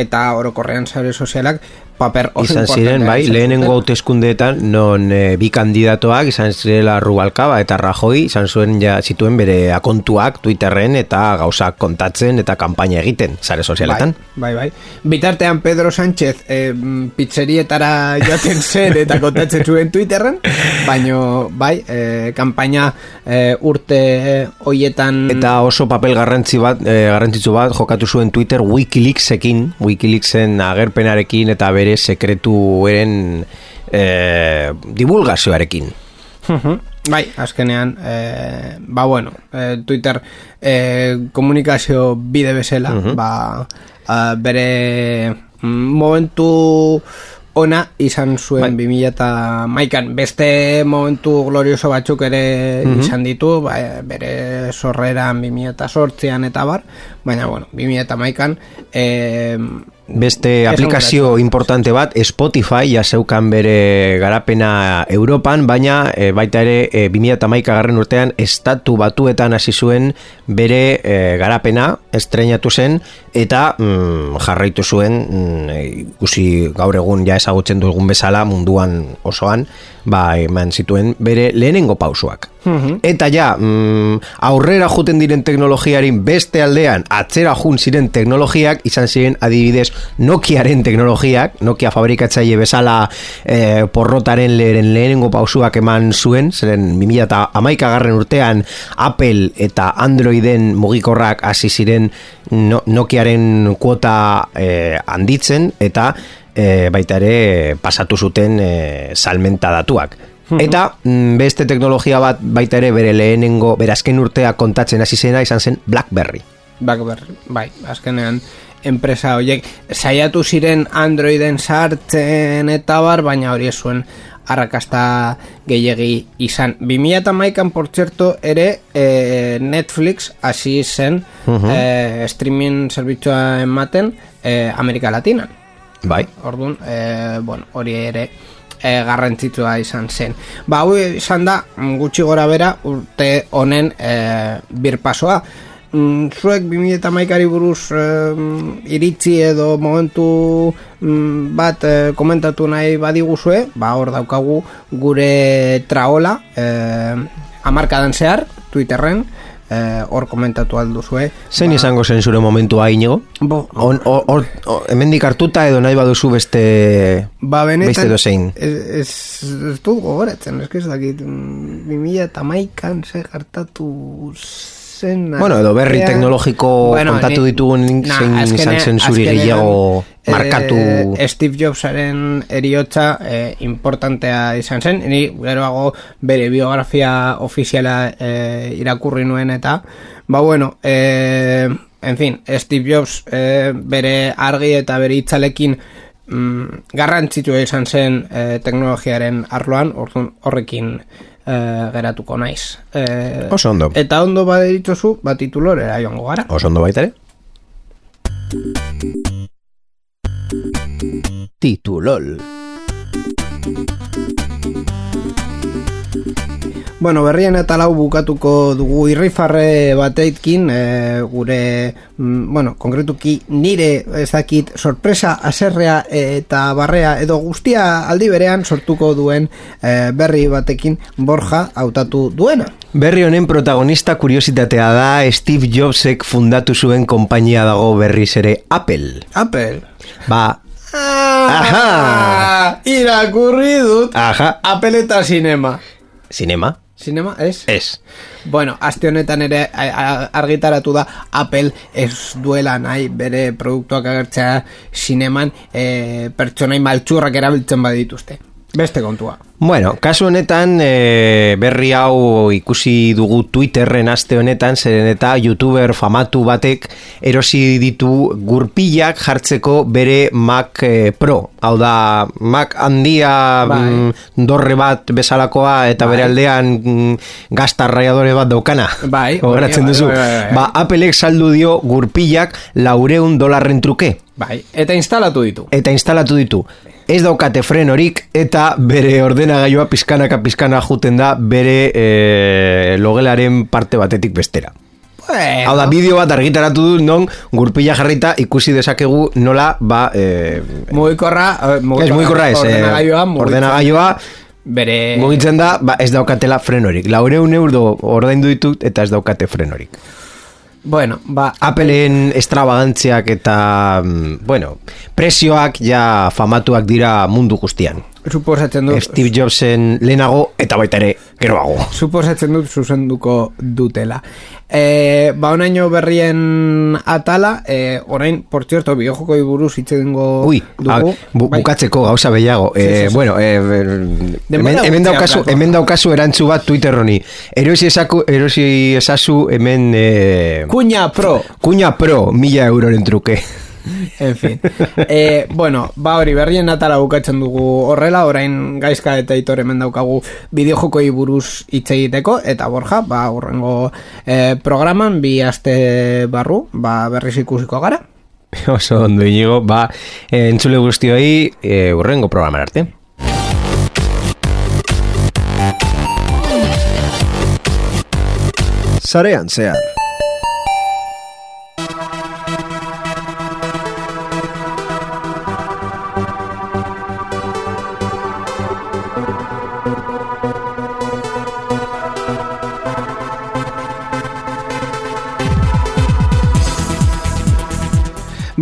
[0.02, 1.61] eta orokorrean sare sozialak
[1.99, 7.78] paper oso izan ziren, bai, lehenengo hauteskundeetan non e, bi kandidatoak izan zirela Rubalcaba eta
[7.80, 13.62] Rajoy izan zuen ja zituen bere akontuak Twitterren eta gauzak kontatzen eta kanpaina egiten sare
[13.62, 14.14] sozialetan.
[14.34, 15.09] Bai, bai, bai.
[15.14, 16.72] Bitartean Pedro Sánchez eh,
[17.16, 20.40] pizzerietara joaten zen eta kontatzen zuen Twitterren,
[20.86, 22.90] baino bai, eh, kanpaina
[23.24, 28.62] eh, urte eh, hoietan Eta oso papel garrantzi bat, e, garrantzitsu bat jokatu zuen Twitter
[28.64, 33.45] Wikileaksekin, Wikileaksen agerpenarekin eta bere sekretueren
[33.93, 35.93] e, divulgazioarekin.
[37.05, 40.22] Bai, azkenean, eh, ba bueno, eh, Twitter
[40.61, 43.66] eh, komunikazio bide bezala, ba,
[44.09, 44.68] eh, bere
[45.61, 47.03] mm, momentu
[47.55, 48.87] ona izan zuen Bai.
[48.87, 50.14] 2000 eta maikan.
[50.16, 56.82] Beste momentu glorioso batzuk ere izan ditu, ba, bere sorreran 2000 eta sortzean eta bar,
[57.24, 58.59] baina bueno, 2000 eta maikan,
[58.93, 59.59] eh,
[60.07, 67.07] Beste aplikazio importante bat Spotify ja zeukan bere garapena Europan, baina e, baita ere e,
[67.09, 70.12] 2011 garren urtean estatu batuetan hasi zuen
[70.46, 72.98] bere e, garapena estreinatu zen
[73.32, 79.64] eta mm, jarraitu zuen mm, e, ikusi gaur egun ja ezagutzen dugun bezala munduan osoan
[80.05, 81.96] ba, eman zituen bere lehenengo
[83.04, 89.36] Eta ja, mm, aurrera juten diren teknologiarin beste aldean atzera jun ziren teknologiak izan ziren
[89.44, 89.90] adibidez
[90.24, 92.96] Nokiaren teknologiak, Nokia fabrikatzaile bezala
[93.44, 98.64] eh, porrotaren lehen lehenengo pausuak eman zuen, zeren 2011 garren urtean
[98.96, 102.10] Apple eta Androiden mugikorrak hasi ziren
[102.50, 104.16] no, Nokiaren kuota
[104.54, 106.12] eh, handitzen eta
[106.54, 108.70] e, baita ere pasatu zuten e,
[109.14, 110.34] salmenta datuak.
[110.61, 115.42] Eta mm, beste teknologia bat baita ere bere lehenengo, bere azken urtea kontatzen hasi zena
[115.42, 116.42] izan zen BlackBerry.
[116.80, 118.40] Blackberry, bai, azkenean
[118.84, 124.05] enpresa horiek saiatu ziren Androiden sartzen eta bar, baina hori zuen
[124.47, 126.76] arrakasta gehiegi izan.
[126.80, 135.49] 2008an, por cierto, ere eh, Netflix hasi zen eh, streaming zerbitzua ematen eh, Amerika Latinan.
[136.05, 136.26] Bai.
[136.45, 138.28] Orduan, e, bueno, hori ere
[138.85, 140.35] e, garrantzitsua izan zen.
[140.66, 144.16] Ba, hau izan da, mm, gutxi gora bera, urte honen e,
[144.68, 145.39] birpasoa.
[145.95, 148.05] Mm, Zuek 2008ari buruz e,
[148.97, 150.26] iritzi edo momentu
[151.01, 154.61] mm, bat e, komentatu nahi badiguzue, ba, hor daukagu
[154.91, 156.66] gure traola, e,
[157.64, 159.22] amarkadan zehar, Twitterren,
[159.70, 161.28] e, hor komentatu alduzue.
[161.50, 163.20] Zein izango zen zure momentua inigo?
[163.40, 166.64] Bo, On, or, or, or, hemendik hartuta edo nahi baduzu beste
[167.40, 168.50] Ba, benetan, beste dozein.
[168.56, 174.32] Ez, ez, du gogoratzen, ez que ez dakit, mm, 2000 eta maikan ze gertatu
[174.95, 175.30] zen...
[175.38, 176.20] Bueno, edo berri artean.
[176.20, 180.76] teknologiko kontatu ditugun zein izan zen zuri gehiago markatu...
[181.18, 185.90] eh, Steve Jobsaren eriotza eh, importantea izan zen, ni geroago
[186.20, 189.80] bere biografia ofiziala eh, irakurri nuen eta,
[190.26, 191.68] ba bueno, eh,
[192.05, 195.76] en fin, Steve Jobs eh, bere argi eta bere itzalekin
[196.26, 200.99] mm, garrantzitsua izan zen eh, teknologiaren arloan, orduan horrekin
[201.47, 202.78] eh, geratuko naiz.
[202.92, 203.90] Eh, Oso ondo.
[203.95, 206.47] Eta ondo baderitzozu, bat titulorera joango gara.
[206.49, 207.12] Oso ondo baita ere?
[211.59, 212.36] Titulol.
[217.05, 224.30] Bueno, berrien eta lau bukatuko dugu irrifarre bateitkin, e, gure, mm, bueno, konkretuki nire ez
[224.32, 229.50] dakit sorpresa aserrea eta barrea edo guztia aldi berean sortuko duen
[229.82, 232.70] e, berri batekin Borja hautatu duena.
[232.94, 239.26] Berri honen protagonista kuriositatea da Steve Jobsek fundatu zuen konpainia dago berriz ere Apple.
[239.34, 239.82] Apple.
[240.26, 240.46] Ba,
[240.94, 242.80] Aha!
[242.88, 244.16] Irakurri dut.
[244.16, 244.48] Aha.
[244.62, 245.74] Apple eta sinema.
[246.30, 246.72] Sinema?
[246.97, 247.64] Sinema, ez?
[247.66, 248.01] Ez.
[248.45, 256.30] Bueno, aste honetan ere argitaratu da Apple ez duela nahi bere produktuak agertzea sineman e,
[256.36, 258.38] pertsonai maltsurrak erabiltzen badituzte.
[258.75, 259.39] Beste kontua.
[259.59, 266.43] Bueno, kasu honetan e, berri hau ikusi dugu Twitterren aste honetan, zeren eta youtuber famatu
[266.45, 266.89] batek
[267.22, 271.53] erosi ditu gurpilak jartzeko bere Mac e, Pro.
[271.62, 273.79] Hau da, Mac handia Bai.
[273.79, 276.31] mm, dorre bat bezalakoa eta bere Bai.
[276.33, 277.14] aldean mm,
[277.55, 278.89] gazta raiadore bat daukana.
[279.07, 280.09] Bai, Gogoratzen bai, duzu.
[280.11, 280.55] bai, bai, bai.
[280.59, 284.16] Ba, Appleek saldu dio gurpilak laureun dolarren truke.
[284.37, 285.68] Bai, eta instalatu ditu.
[285.70, 286.64] eta instalatu ditu.
[287.09, 294.32] Ez daukate frenorik eta bere ordenagailua pizkanaka pizkana juten da bere e, logelaren parte batetik
[294.34, 294.72] bestera.
[295.26, 300.11] Bueno, Hau da, bideo bat argitaratu du non gurpila jarrita ikusi dezakegu nola ba...
[300.14, 300.61] E,
[300.92, 301.46] mugikorra,
[301.76, 304.09] ez mugikorra ez, ordenagailua, ordenagailua
[304.64, 307.09] bere mugitzen da, ba, ez daukatela frenorik.
[307.12, 310.00] Laureun euro ordaindu ditut eta ez daukate frenorik.
[310.85, 314.76] Bueno, ba, Appleen extravagantziak eta, mm, bueno,
[315.16, 318.05] presioak ja famatuak dira mundu guztian.
[318.31, 321.77] Suposatzen dut Steve Jobsen lehenago eta baita ere geroago.
[321.93, 324.22] suposatzen dut zuzenduko dutela.
[324.75, 330.99] E, ba, onaino berrien atala, e, orain, por cierto, bideojokoi buruz hitz egingo Ui, a,
[330.99, 331.12] dugu.
[331.33, 331.61] bu, Bai.
[331.61, 332.72] bukatzeko gauza behiago.
[332.75, 333.14] Sí, Eh, sí, sí.
[333.14, 333.61] Bueno, eh,
[334.51, 337.20] hemen, hemen, daukazu, hemen daukazu erantzu bat Twitter honi.
[337.55, 339.93] Erosi, esaku, erosi esazu hemen...
[339.95, 341.43] Eh, Kuña Pro.
[341.61, 343.43] Kuña Pro, mila euroren truke.
[344.18, 344.61] En fin.
[345.09, 350.20] E, bueno, ba hori berrien atala bukatzen dugu horrela, orain gaizka eta itor hemen daukagu
[350.55, 353.93] bideojokoi buruz hitz egiteko, eta borja, ba urrengo
[354.24, 358.01] e, programan, bi aste barru, ba berriz ikusiko gara.
[358.74, 359.89] Oso ondo inigo, ba,
[360.30, 362.87] eh, entzule guztioi eh, urrengo programan arte.
[369.05, 369.93] Sarean zehar.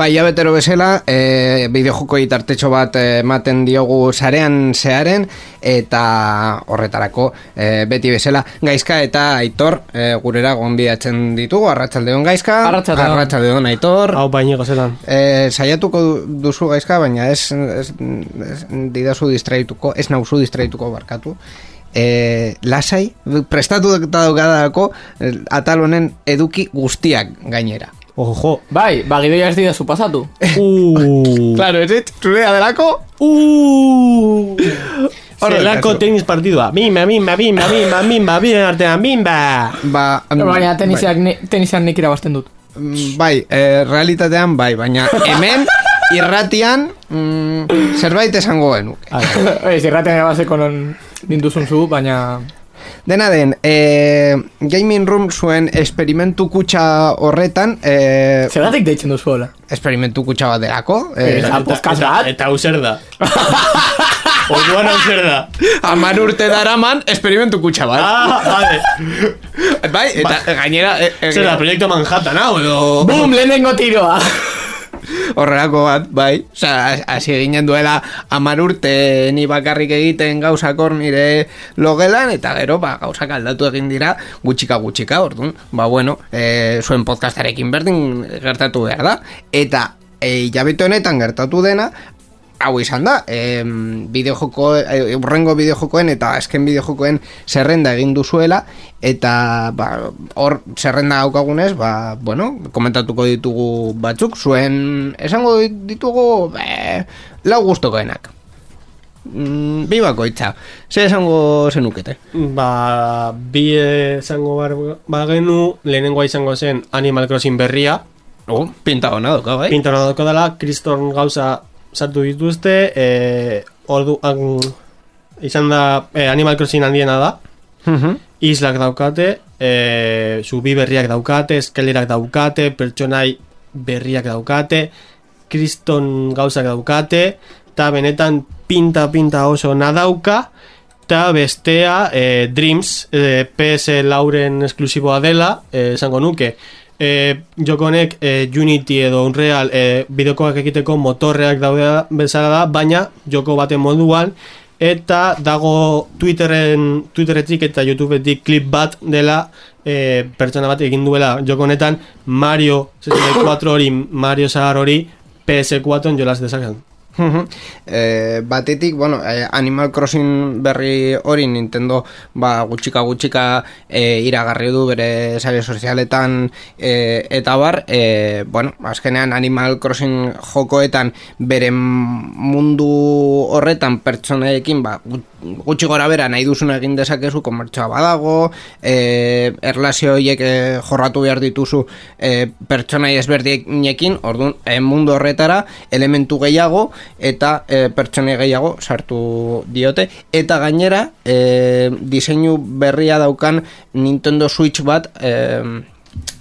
[0.03, 5.29] Ba, betero bezala, e, bideojokoi tartetxo bat eh, ematen diogu sarean zearen,
[5.63, 6.01] eta
[6.67, 13.71] horretarako e, beti bezala gaizka eta aitor e, gurera gonbidatzen ditugu, arratsaldeon gaizka, Arratsaldeon.
[13.71, 14.99] aitor, Hau bainiko zelan.
[15.07, 17.93] E, saiatuko du- duzu gaizka, baina ez, ez,
[18.51, 18.59] ez
[18.91, 21.37] didazu distraituko, ez nauzu distraituko barkatu.
[21.95, 23.13] e, lasai,
[23.49, 24.91] prestatu daukadako
[25.21, 27.93] eh, atal honen eduki guztiak gainera.
[28.17, 28.61] Ojo.
[28.71, 30.27] Bai, ba, gidoia ez dira pasatu.
[30.59, 31.55] Uh.
[31.59, 34.57] Claro, ez ez, zurea delako, Uh.
[35.39, 35.99] Zelako kasu.
[35.99, 36.71] tenis partidua.
[36.71, 39.73] Bimba, bimba, bimba, bimba, bimba, bimba, artean, bimba.
[39.83, 40.75] ba, Baina
[41.17, 42.47] ni, tenisean nik irabazten dut.
[42.77, 45.67] Mm, Bai, eh, realitatean bai, baina hemen
[46.17, 49.11] irratian mm, zerbait esango genuke.
[49.75, 50.97] Ez, irratean irabazeko non
[51.29, 52.41] ninduzun zu, baina...
[53.07, 59.49] Dena den, eh, Gaming Room zuen esperimentu kutsa horretan, eh, Zergatik deitzen duzu hola?
[59.73, 61.63] esperimentu kutsa bat delako, eh, Eta
[61.93, 62.99] eta, eta hau zer da.
[64.53, 65.49] Orduan hau zer da.
[65.93, 68.01] amar urte daraman esperimentu kutsa bat.
[68.03, 69.33] Ah, vale.
[69.93, 70.99] Bai, eta gainera...
[71.01, 73.05] eh, eh, Zer da, proiektu Manhattan, hau, edo...
[73.09, 74.19] Bum, lehenengo tiroa!
[75.35, 76.45] Horrelako bat, bai.
[76.53, 82.99] Osa, hasi ginen duela amar urte ni bakarrik egiten gauzak nire logelan, eta gero, ba,
[83.01, 85.55] gauzak aldatu egin dira gutxika gutxika, orduan.
[85.73, 89.15] Ba, bueno, e, zuen podcastarekin berdin gertatu behar da.
[89.53, 91.91] Eta, e, jabeto honetan gertatu dena,
[92.63, 93.63] hau izan da, e,
[94.15, 98.63] bideojoko, e, urrengo bideojokoen eta azken bideojokoen zerrenda egin duzuela,
[99.03, 99.33] eta
[99.77, 99.89] ba,
[100.39, 103.67] hor zerrenda daukagunez, ba, bueno, komentatuko ditugu
[104.03, 105.59] batzuk, zuen esango
[105.89, 107.03] ditugu be,
[107.51, 108.31] lau gustokoenak.
[109.23, 110.51] Mm, bi bakoitza.
[110.91, 112.17] Zer esango zenukete?
[112.57, 114.57] Ba, bi esango
[115.07, 118.01] bagenu, lehenengoa izango zen Animal Crossing berria.
[118.51, 119.71] Oh, pinta hona doka, bai?
[119.71, 121.61] Pinta hona dauko dela, kriston gauza
[121.93, 124.59] sartu dituzte, e, ordu, an,
[125.43, 127.33] izan da e, Animal Crossing handiena da,
[127.87, 128.17] Mhm.
[128.41, 133.37] islak daukate, e, zubi berriak daukate, eskalerak daukate, pertsonai
[133.73, 134.91] berriak daukate,
[135.49, 137.39] kriston gauzak daukate,
[137.73, 140.51] eta benetan pinta-pinta oso nadauka,
[141.05, 146.57] eta bestea e, Dreams, e, PS Lauren esklusiboa dela, e, esango nuke,
[146.99, 153.57] e, jokonek e, Unity edo Unreal e, bideokoak egiteko motorreak daude bezala da, baina joko
[153.57, 154.33] baten moduan,
[154.83, 159.45] eta dago Twitterren Twitterretik eta YouTubetik klip bat dela
[159.85, 165.05] e, pertsona bat egin duela joko honetan Mario 64 hori Mario Sagar hori
[165.47, 166.92] PS4 jolas dezaken.
[167.17, 167.45] Mhm.
[167.87, 174.87] Eh, batetik, bueno, eh, Animal Crossing berri hori Nintendo ba, gutxika gutxika eh, iragarri du
[174.87, 182.89] bere sare sozialetan eh, eta bar, eh, bueno, azkenean Animal Crossing jokoetan bere mundu
[183.53, 185.29] horretan pertsonaekin ba, gut-
[185.67, 188.51] gutxi gora bera nahi duzuna egin dezakezu komertsoa badago
[188.81, 191.85] eh, erlazio horiek eh, jorratu behar dituzu
[192.19, 200.09] eh, pertsonai ezberdinekin orduan eh, mundu horretara elementu gehiago eta eh, pertsonai gehiago sartu diote.
[200.33, 203.63] Eta gainera eh, diseinu berria daukan
[203.95, 205.63] Nintendo Switch bat eh,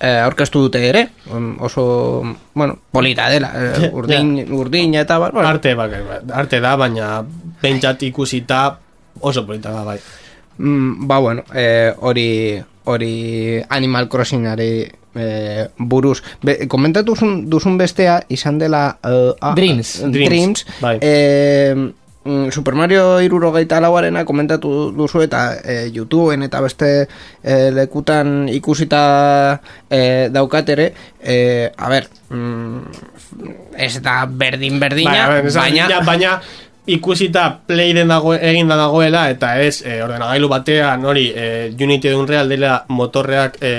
[0.01, 1.05] aurkeztu dute ere.
[1.31, 3.53] Um, oso, bueno, polita dela
[3.97, 5.87] urdin, urdin eta bar, bueno, Arte, ba,
[6.33, 7.21] arte da, baina
[7.61, 8.65] behintzat ikusita
[9.21, 9.99] oso polita da, bai.
[10.57, 11.45] Mm, ba, bueno,
[12.01, 16.21] hori hori Animal Crossingari eh, buruz.
[16.41, 19.99] Be, komentatu duzun, duzun bestea izan dela eh, ah, Dreams.
[20.01, 20.65] eh, Dreams, Dreams.
[20.81, 20.97] bai.
[22.21, 27.07] Mm, Super Mario irurogeita lauarena komentatu duzu eta eh, YouTubeen eta beste
[27.41, 29.57] eh, lekutan ikusita
[29.89, 36.35] eh, daukatere eh, a ber mm, ez da berdin berdina Bai, esan, baina ja, baina
[36.87, 41.45] ikusita playden dago, eginda dagoela eta ez e, ordenagailu batean hori e,
[41.77, 43.71] Unity edo Unreal dela motorreak e,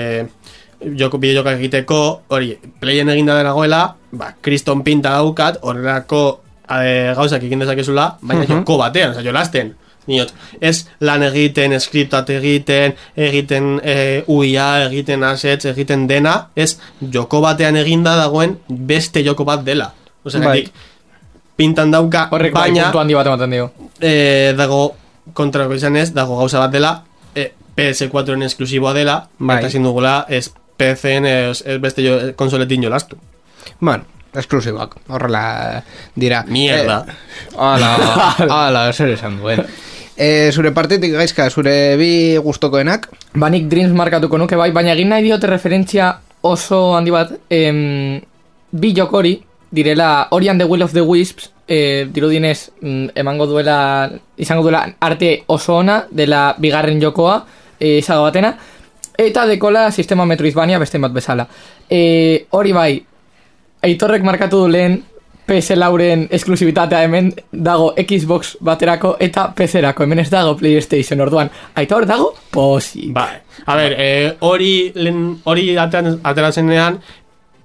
[0.99, 1.99] joko bideojokak egiteko
[2.29, 6.23] hori playen eginda dagoela ba, kriston pinta daukat horrelako
[6.63, 9.75] gauzak egin dezakezula baina joko batean, oza, jolasten
[10.07, 16.73] Niot, ez lan egiten, skriptat egiten, egiten e, uia, egiten assets, egiten dena, ez
[17.13, 19.93] joko batean eginda dagoen beste joko bat dela.
[20.27, 20.65] Osea, Bai.
[21.55, 23.71] Pintan dauka, Horrek bai baina puntu handi bat ematen dio.
[24.01, 24.95] eh, dago
[25.33, 27.03] kontrako izan ez, dago gauza bat dela,
[27.35, 29.57] eh, PS4-en esklusiboa dela, Bai.
[29.57, 33.17] eta ezin dugula ez PC-en ez, ez beste jo, konsoletin jolastu.
[33.79, 34.03] Bueno,
[34.35, 35.83] esklusiboak, horrela
[36.15, 36.43] dira.
[36.47, 37.05] Mierda.
[37.07, 37.95] Eh, ala,
[38.67, 39.63] ala, zer esan duen.
[40.17, 43.07] Eh, zure partetik gaizka, zure bi gustokoenak.
[43.33, 48.19] Ba, nik Dreams markatuko nuke bai, baina egin nahi diote referentzia oso handi bat, em,
[48.71, 49.37] bi jokori,
[49.73, 54.85] direla Ori and the Will of the Wisps, eh, dirudinez mm, emango duela, izango duela
[55.01, 57.39] arte oso ona, dela bigarren jokoa,
[57.79, 58.51] eh, saga batena,
[59.17, 61.47] eta dekola sistema Metroidvania beste bat bezala.
[61.89, 62.93] Eh, hori bai,
[63.83, 65.01] Aitorrek markatu du lehen
[65.45, 71.49] PS lauren esklusibitatea hemen dago Xbox baterako eta PC-erako, hemen ez dago PlayStation orduan.
[71.75, 73.09] Aita hor dago, posi.
[73.11, 73.41] Bai.
[73.65, 77.01] A ber, eh, hori lehen- hori aterazenean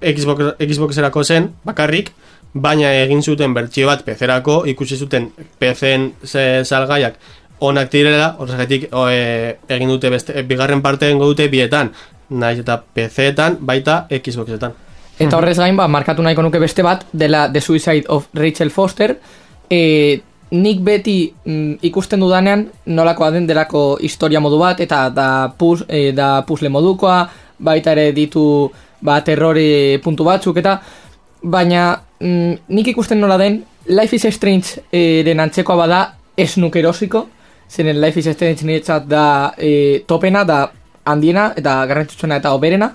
[0.00, 2.12] Xbox, Xboxerako zen, bakarrik,
[2.54, 6.12] baina egin zuten bertsio bat PC-erako, ikusi zuten PC-en
[6.64, 7.18] salgaiak
[7.60, 11.90] onak direla, horregatik e, egin dute beste, e, bigarren parte egingo dute bietan,
[12.30, 14.76] naiz eta PC-etan, baita Xboxetan.
[15.18, 19.16] Eta horrez gain, ba, markatu nahiko nuke beste bat, dela The Suicide of Rachel Foster.
[19.68, 20.20] E,
[20.54, 25.28] nik beti mm, ikusten dudanean nolakoa den delako historia modu bat, eta da,
[25.58, 27.24] puz, e, da puzzle modukoa,
[27.58, 28.44] baita ere ditu
[29.00, 30.78] ba, terrore puntu batzuk, eta
[31.42, 31.90] baina
[32.20, 36.00] mm, nik ikusten nola den, Life is Strange e, den antzekoa bada
[36.36, 37.26] ez nuke erosiko,
[37.70, 40.66] zeren Life is Strange niretzat da e, topena, da
[41.08, 42.90] handiena, eta garrantzitsuena eta oberena,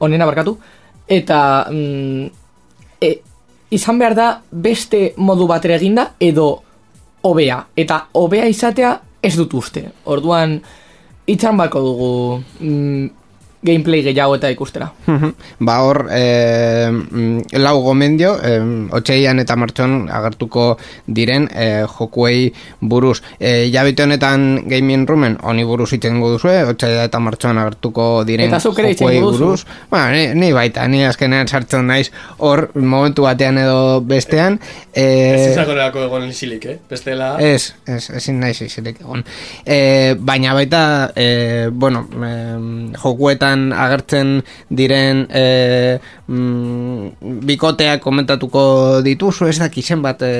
[0.00, 0.56] onena barkatu,
[1.10, 1.40] eta
[1.70, 2.30] mm,
[3.02, 3.12] e,
[3.70, 6.50] izan behar da beste modu batera eginda edo
[7.22, 7.60] hobea.
[7.76, 9.84] Eta hobea izatea ez dut uste.
[10.10, 10.56] Orduan
[11.30, 12.12] itxan bako dugu
[12.60, 13.08] mm,
[13.62, 14.90] gameplay gehiago eta ikustera.
[15.60, 16.88] Ba hor, e,
[17.60, 18.54] lau gomendio, e,
[18.96, 23.20] otxeian eta martxon agertuko diren e, jokuei buruz.
[23.38, 28.62] E, jabite honetan gaming roomen honi buruz itxengo duzue, otxeia eta martxon agertuko diren Eta
[28.64, 29.44] jokuei duzu.
[29.44, 29.66] buruz.
[29.90, 32.08] Bueno, ni, ni baita, ni azkenean sartzen naiz
[32.38, 34.60] hor momentu batean edo bestean.
[34.92, 36.78] Ez E, izakorelako egon isilik, eh?
[36.88, 37.34] Bestela...
[37.40, 39.22] Ez, ez, ezin naiz izirik egon.
[39.64, 40.82] E, baina baita,
[41.14, 42.32] e, bueno, e,
[43.00, 47.06] jokuetan agertzen diren e, mm,
[47.48, 50.32] bikoteak komentatuko dituzu, ez daki zenbat e,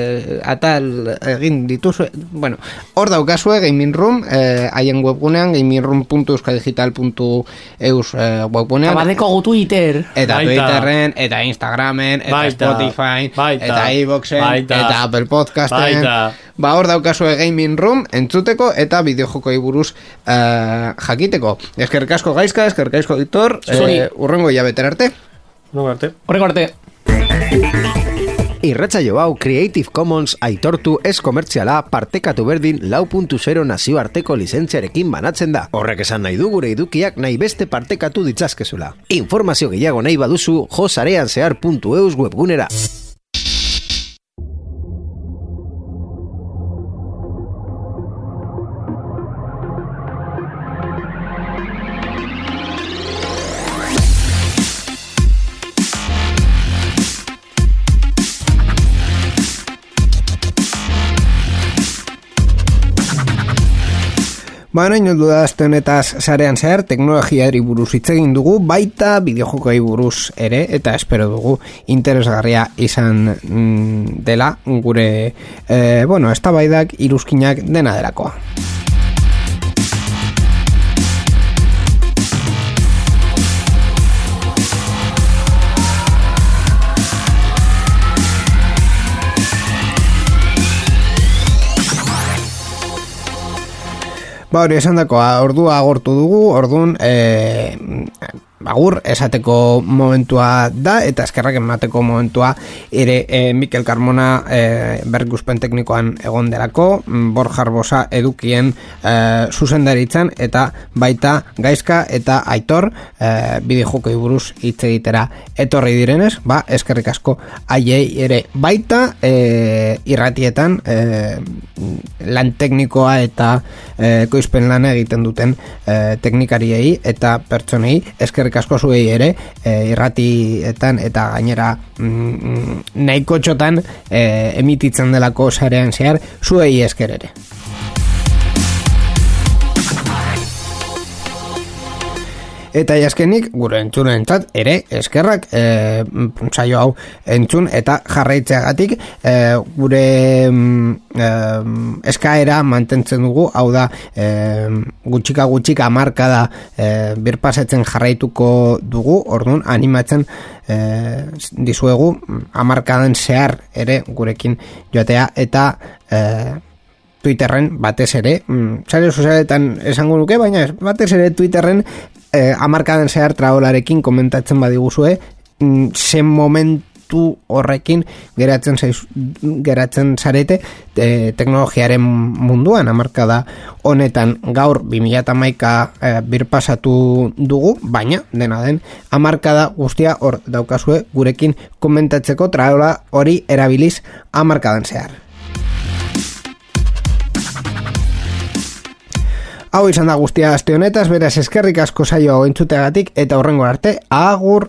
[0.43, 2.03] atal egin dituzu.
[2.31, 2.57] Bueno,
[2.95, 8.17] hor daukazue Gaming Room, e, haien webgunean, gamingroom.euskadigital.eus e,
[8.51, 8.97] webgunean.
[9.11, 10.45] eta Twitter Eta Baita.
[10.45, 12.65] Twitterren, eta Instagramen, eta Baita.
[12.65, 13.65] Spotify, Baita.
[13.65, 14.75] eta iVoxen, Baita.
[14.79, 15.79] eta Apple Podcasten.
[15.79, 16.33] Baita.
[16.61, 19.93] Ba hor daukazue Gaming Room entzuteko eta bideojokoi buruz
[20.27, 21.55] eh, jakiteko.
[21.81, 23.99] Eskerrik asko gaizka, eskerrik asko Hitor, Zuri.
[24.05, 25.11] eh, urrengo hilabetera arte.
[25.73, 26.13] No, arte.
[26.27, 26.69] horreko arte
[28.61, 35.51] Irratsaio hau Creative Commons aitortu ez komertziala partekatu berdin lau puntu zero nazioarteko lizentziarekin banatzen
[35.55, 35.63] da.
[35.73, 38.93] Horrek esan nahi du gure edukiak nahi beste partekatu ditzazkezula.
[39.17, 42.67] Informazio gehiago nahi baduzu josareanzear.eus webgunera.
[64.71, 69.81] Ba, orain heldu da aste honetaz sarean zehar teknologiari buruz hitz egin dugu, baita bideojokoei
[69.83, 71.57] buruz ere, eta espero dugu
[71.91, 74.53] interesgarria izan mm, dela
[74.87, 75.09] gure,
[75.67, 78.31] eh, bueno, eztabaidak iruzkinak dena delakoa.
[94.51, 97.11] Ba hori esan dakoa, ordua agortu dugu, orduan e,
[98.65, 102.53] agur esateko momentua da eta eskerrak emateko momentua
[102.91, 109.13] ere e, Mikel Carmona e, berguspen teknikoan egon delako, mm, Borja Arbosa edukien e,
[109.51, 116.61] zuzendaritzan eta baita gaizka eta aitor e, bide jokoi buruz hitz egitera etorri direnez, ba
[116.67, 117.37] eskerrik asko
[117.67, 118.43] haiei ere.
[118.53, 120.97] Baita e, irratietan e,
[122.31, 123.51] lan teknikoa eta
[123.97, 125.55] e, koizpen lana egiten duten
[125.85, 129.33] e, teknikariei eta pertsonei eskerrik asko zuei ere
[129.63, 134.21] e, irratietan eta gainera mm, nahiko txotan e,
[134.61, 137.33] emititzen delako sarean zehar zuei esker ere.
[142.71, 145.63] Eta jaskenik gure entzunentzat ere eskerrak e,
[146.51, 146.93] saio hau
[147.35, 149.33] entzun eta jarraitzeagatik e,
[149.75, 150.03] gure
[150.47, 151.75] mm, em,
[152.07, 153.49] eskaera mantentzen dugu.
[153.53, 154.29] Hau da e,
[155.03, 156.41] gutxika gutxika marka da
[156.77, 156.87] e,
[157.19, 159.19] birpasetzen jarraituko dugu.
[159.27, 160.25] Orduan animatzen
[160.67, 160.79] e,
[161.51, 162.13] dizuegu
[162.53, 164.55] amarkaden zehar ere gurekin
[164.95, 165.71] joatea eta
[166.07, 166.19] e,
[167.21, 171.83] Twitterren batez ere, mm, sare sozialetan esango nuke, baina ez, batez ere Twitterren
[172.33, 175.19] eh, amarkaden zehar traolarekin komentatzen badiguzue,
[175.59, 176.81] mm, zen momentu
[177.47, 178.05] horrekin
[178.37, 179.03] geratzen zaiz,
[179.63, 180.61] geratzen zarete
[180.95, 183.41] e, teknologiaren munduan amarkada
[183.83, 186.93] honetan gaur 2008 e, birpasatu
[187.37, 194.01] dugu, baina dena den amarkada guztia hor daukazue gurekin komentatzeko traola hori erabiliz
[194.31, 195.30] amarkadan zehar.
[199.71, 204.65] Hau izan da guztia aste honetaz, beraz eskerrik asko saioa entzuteagatik eta horrengo arte, agur!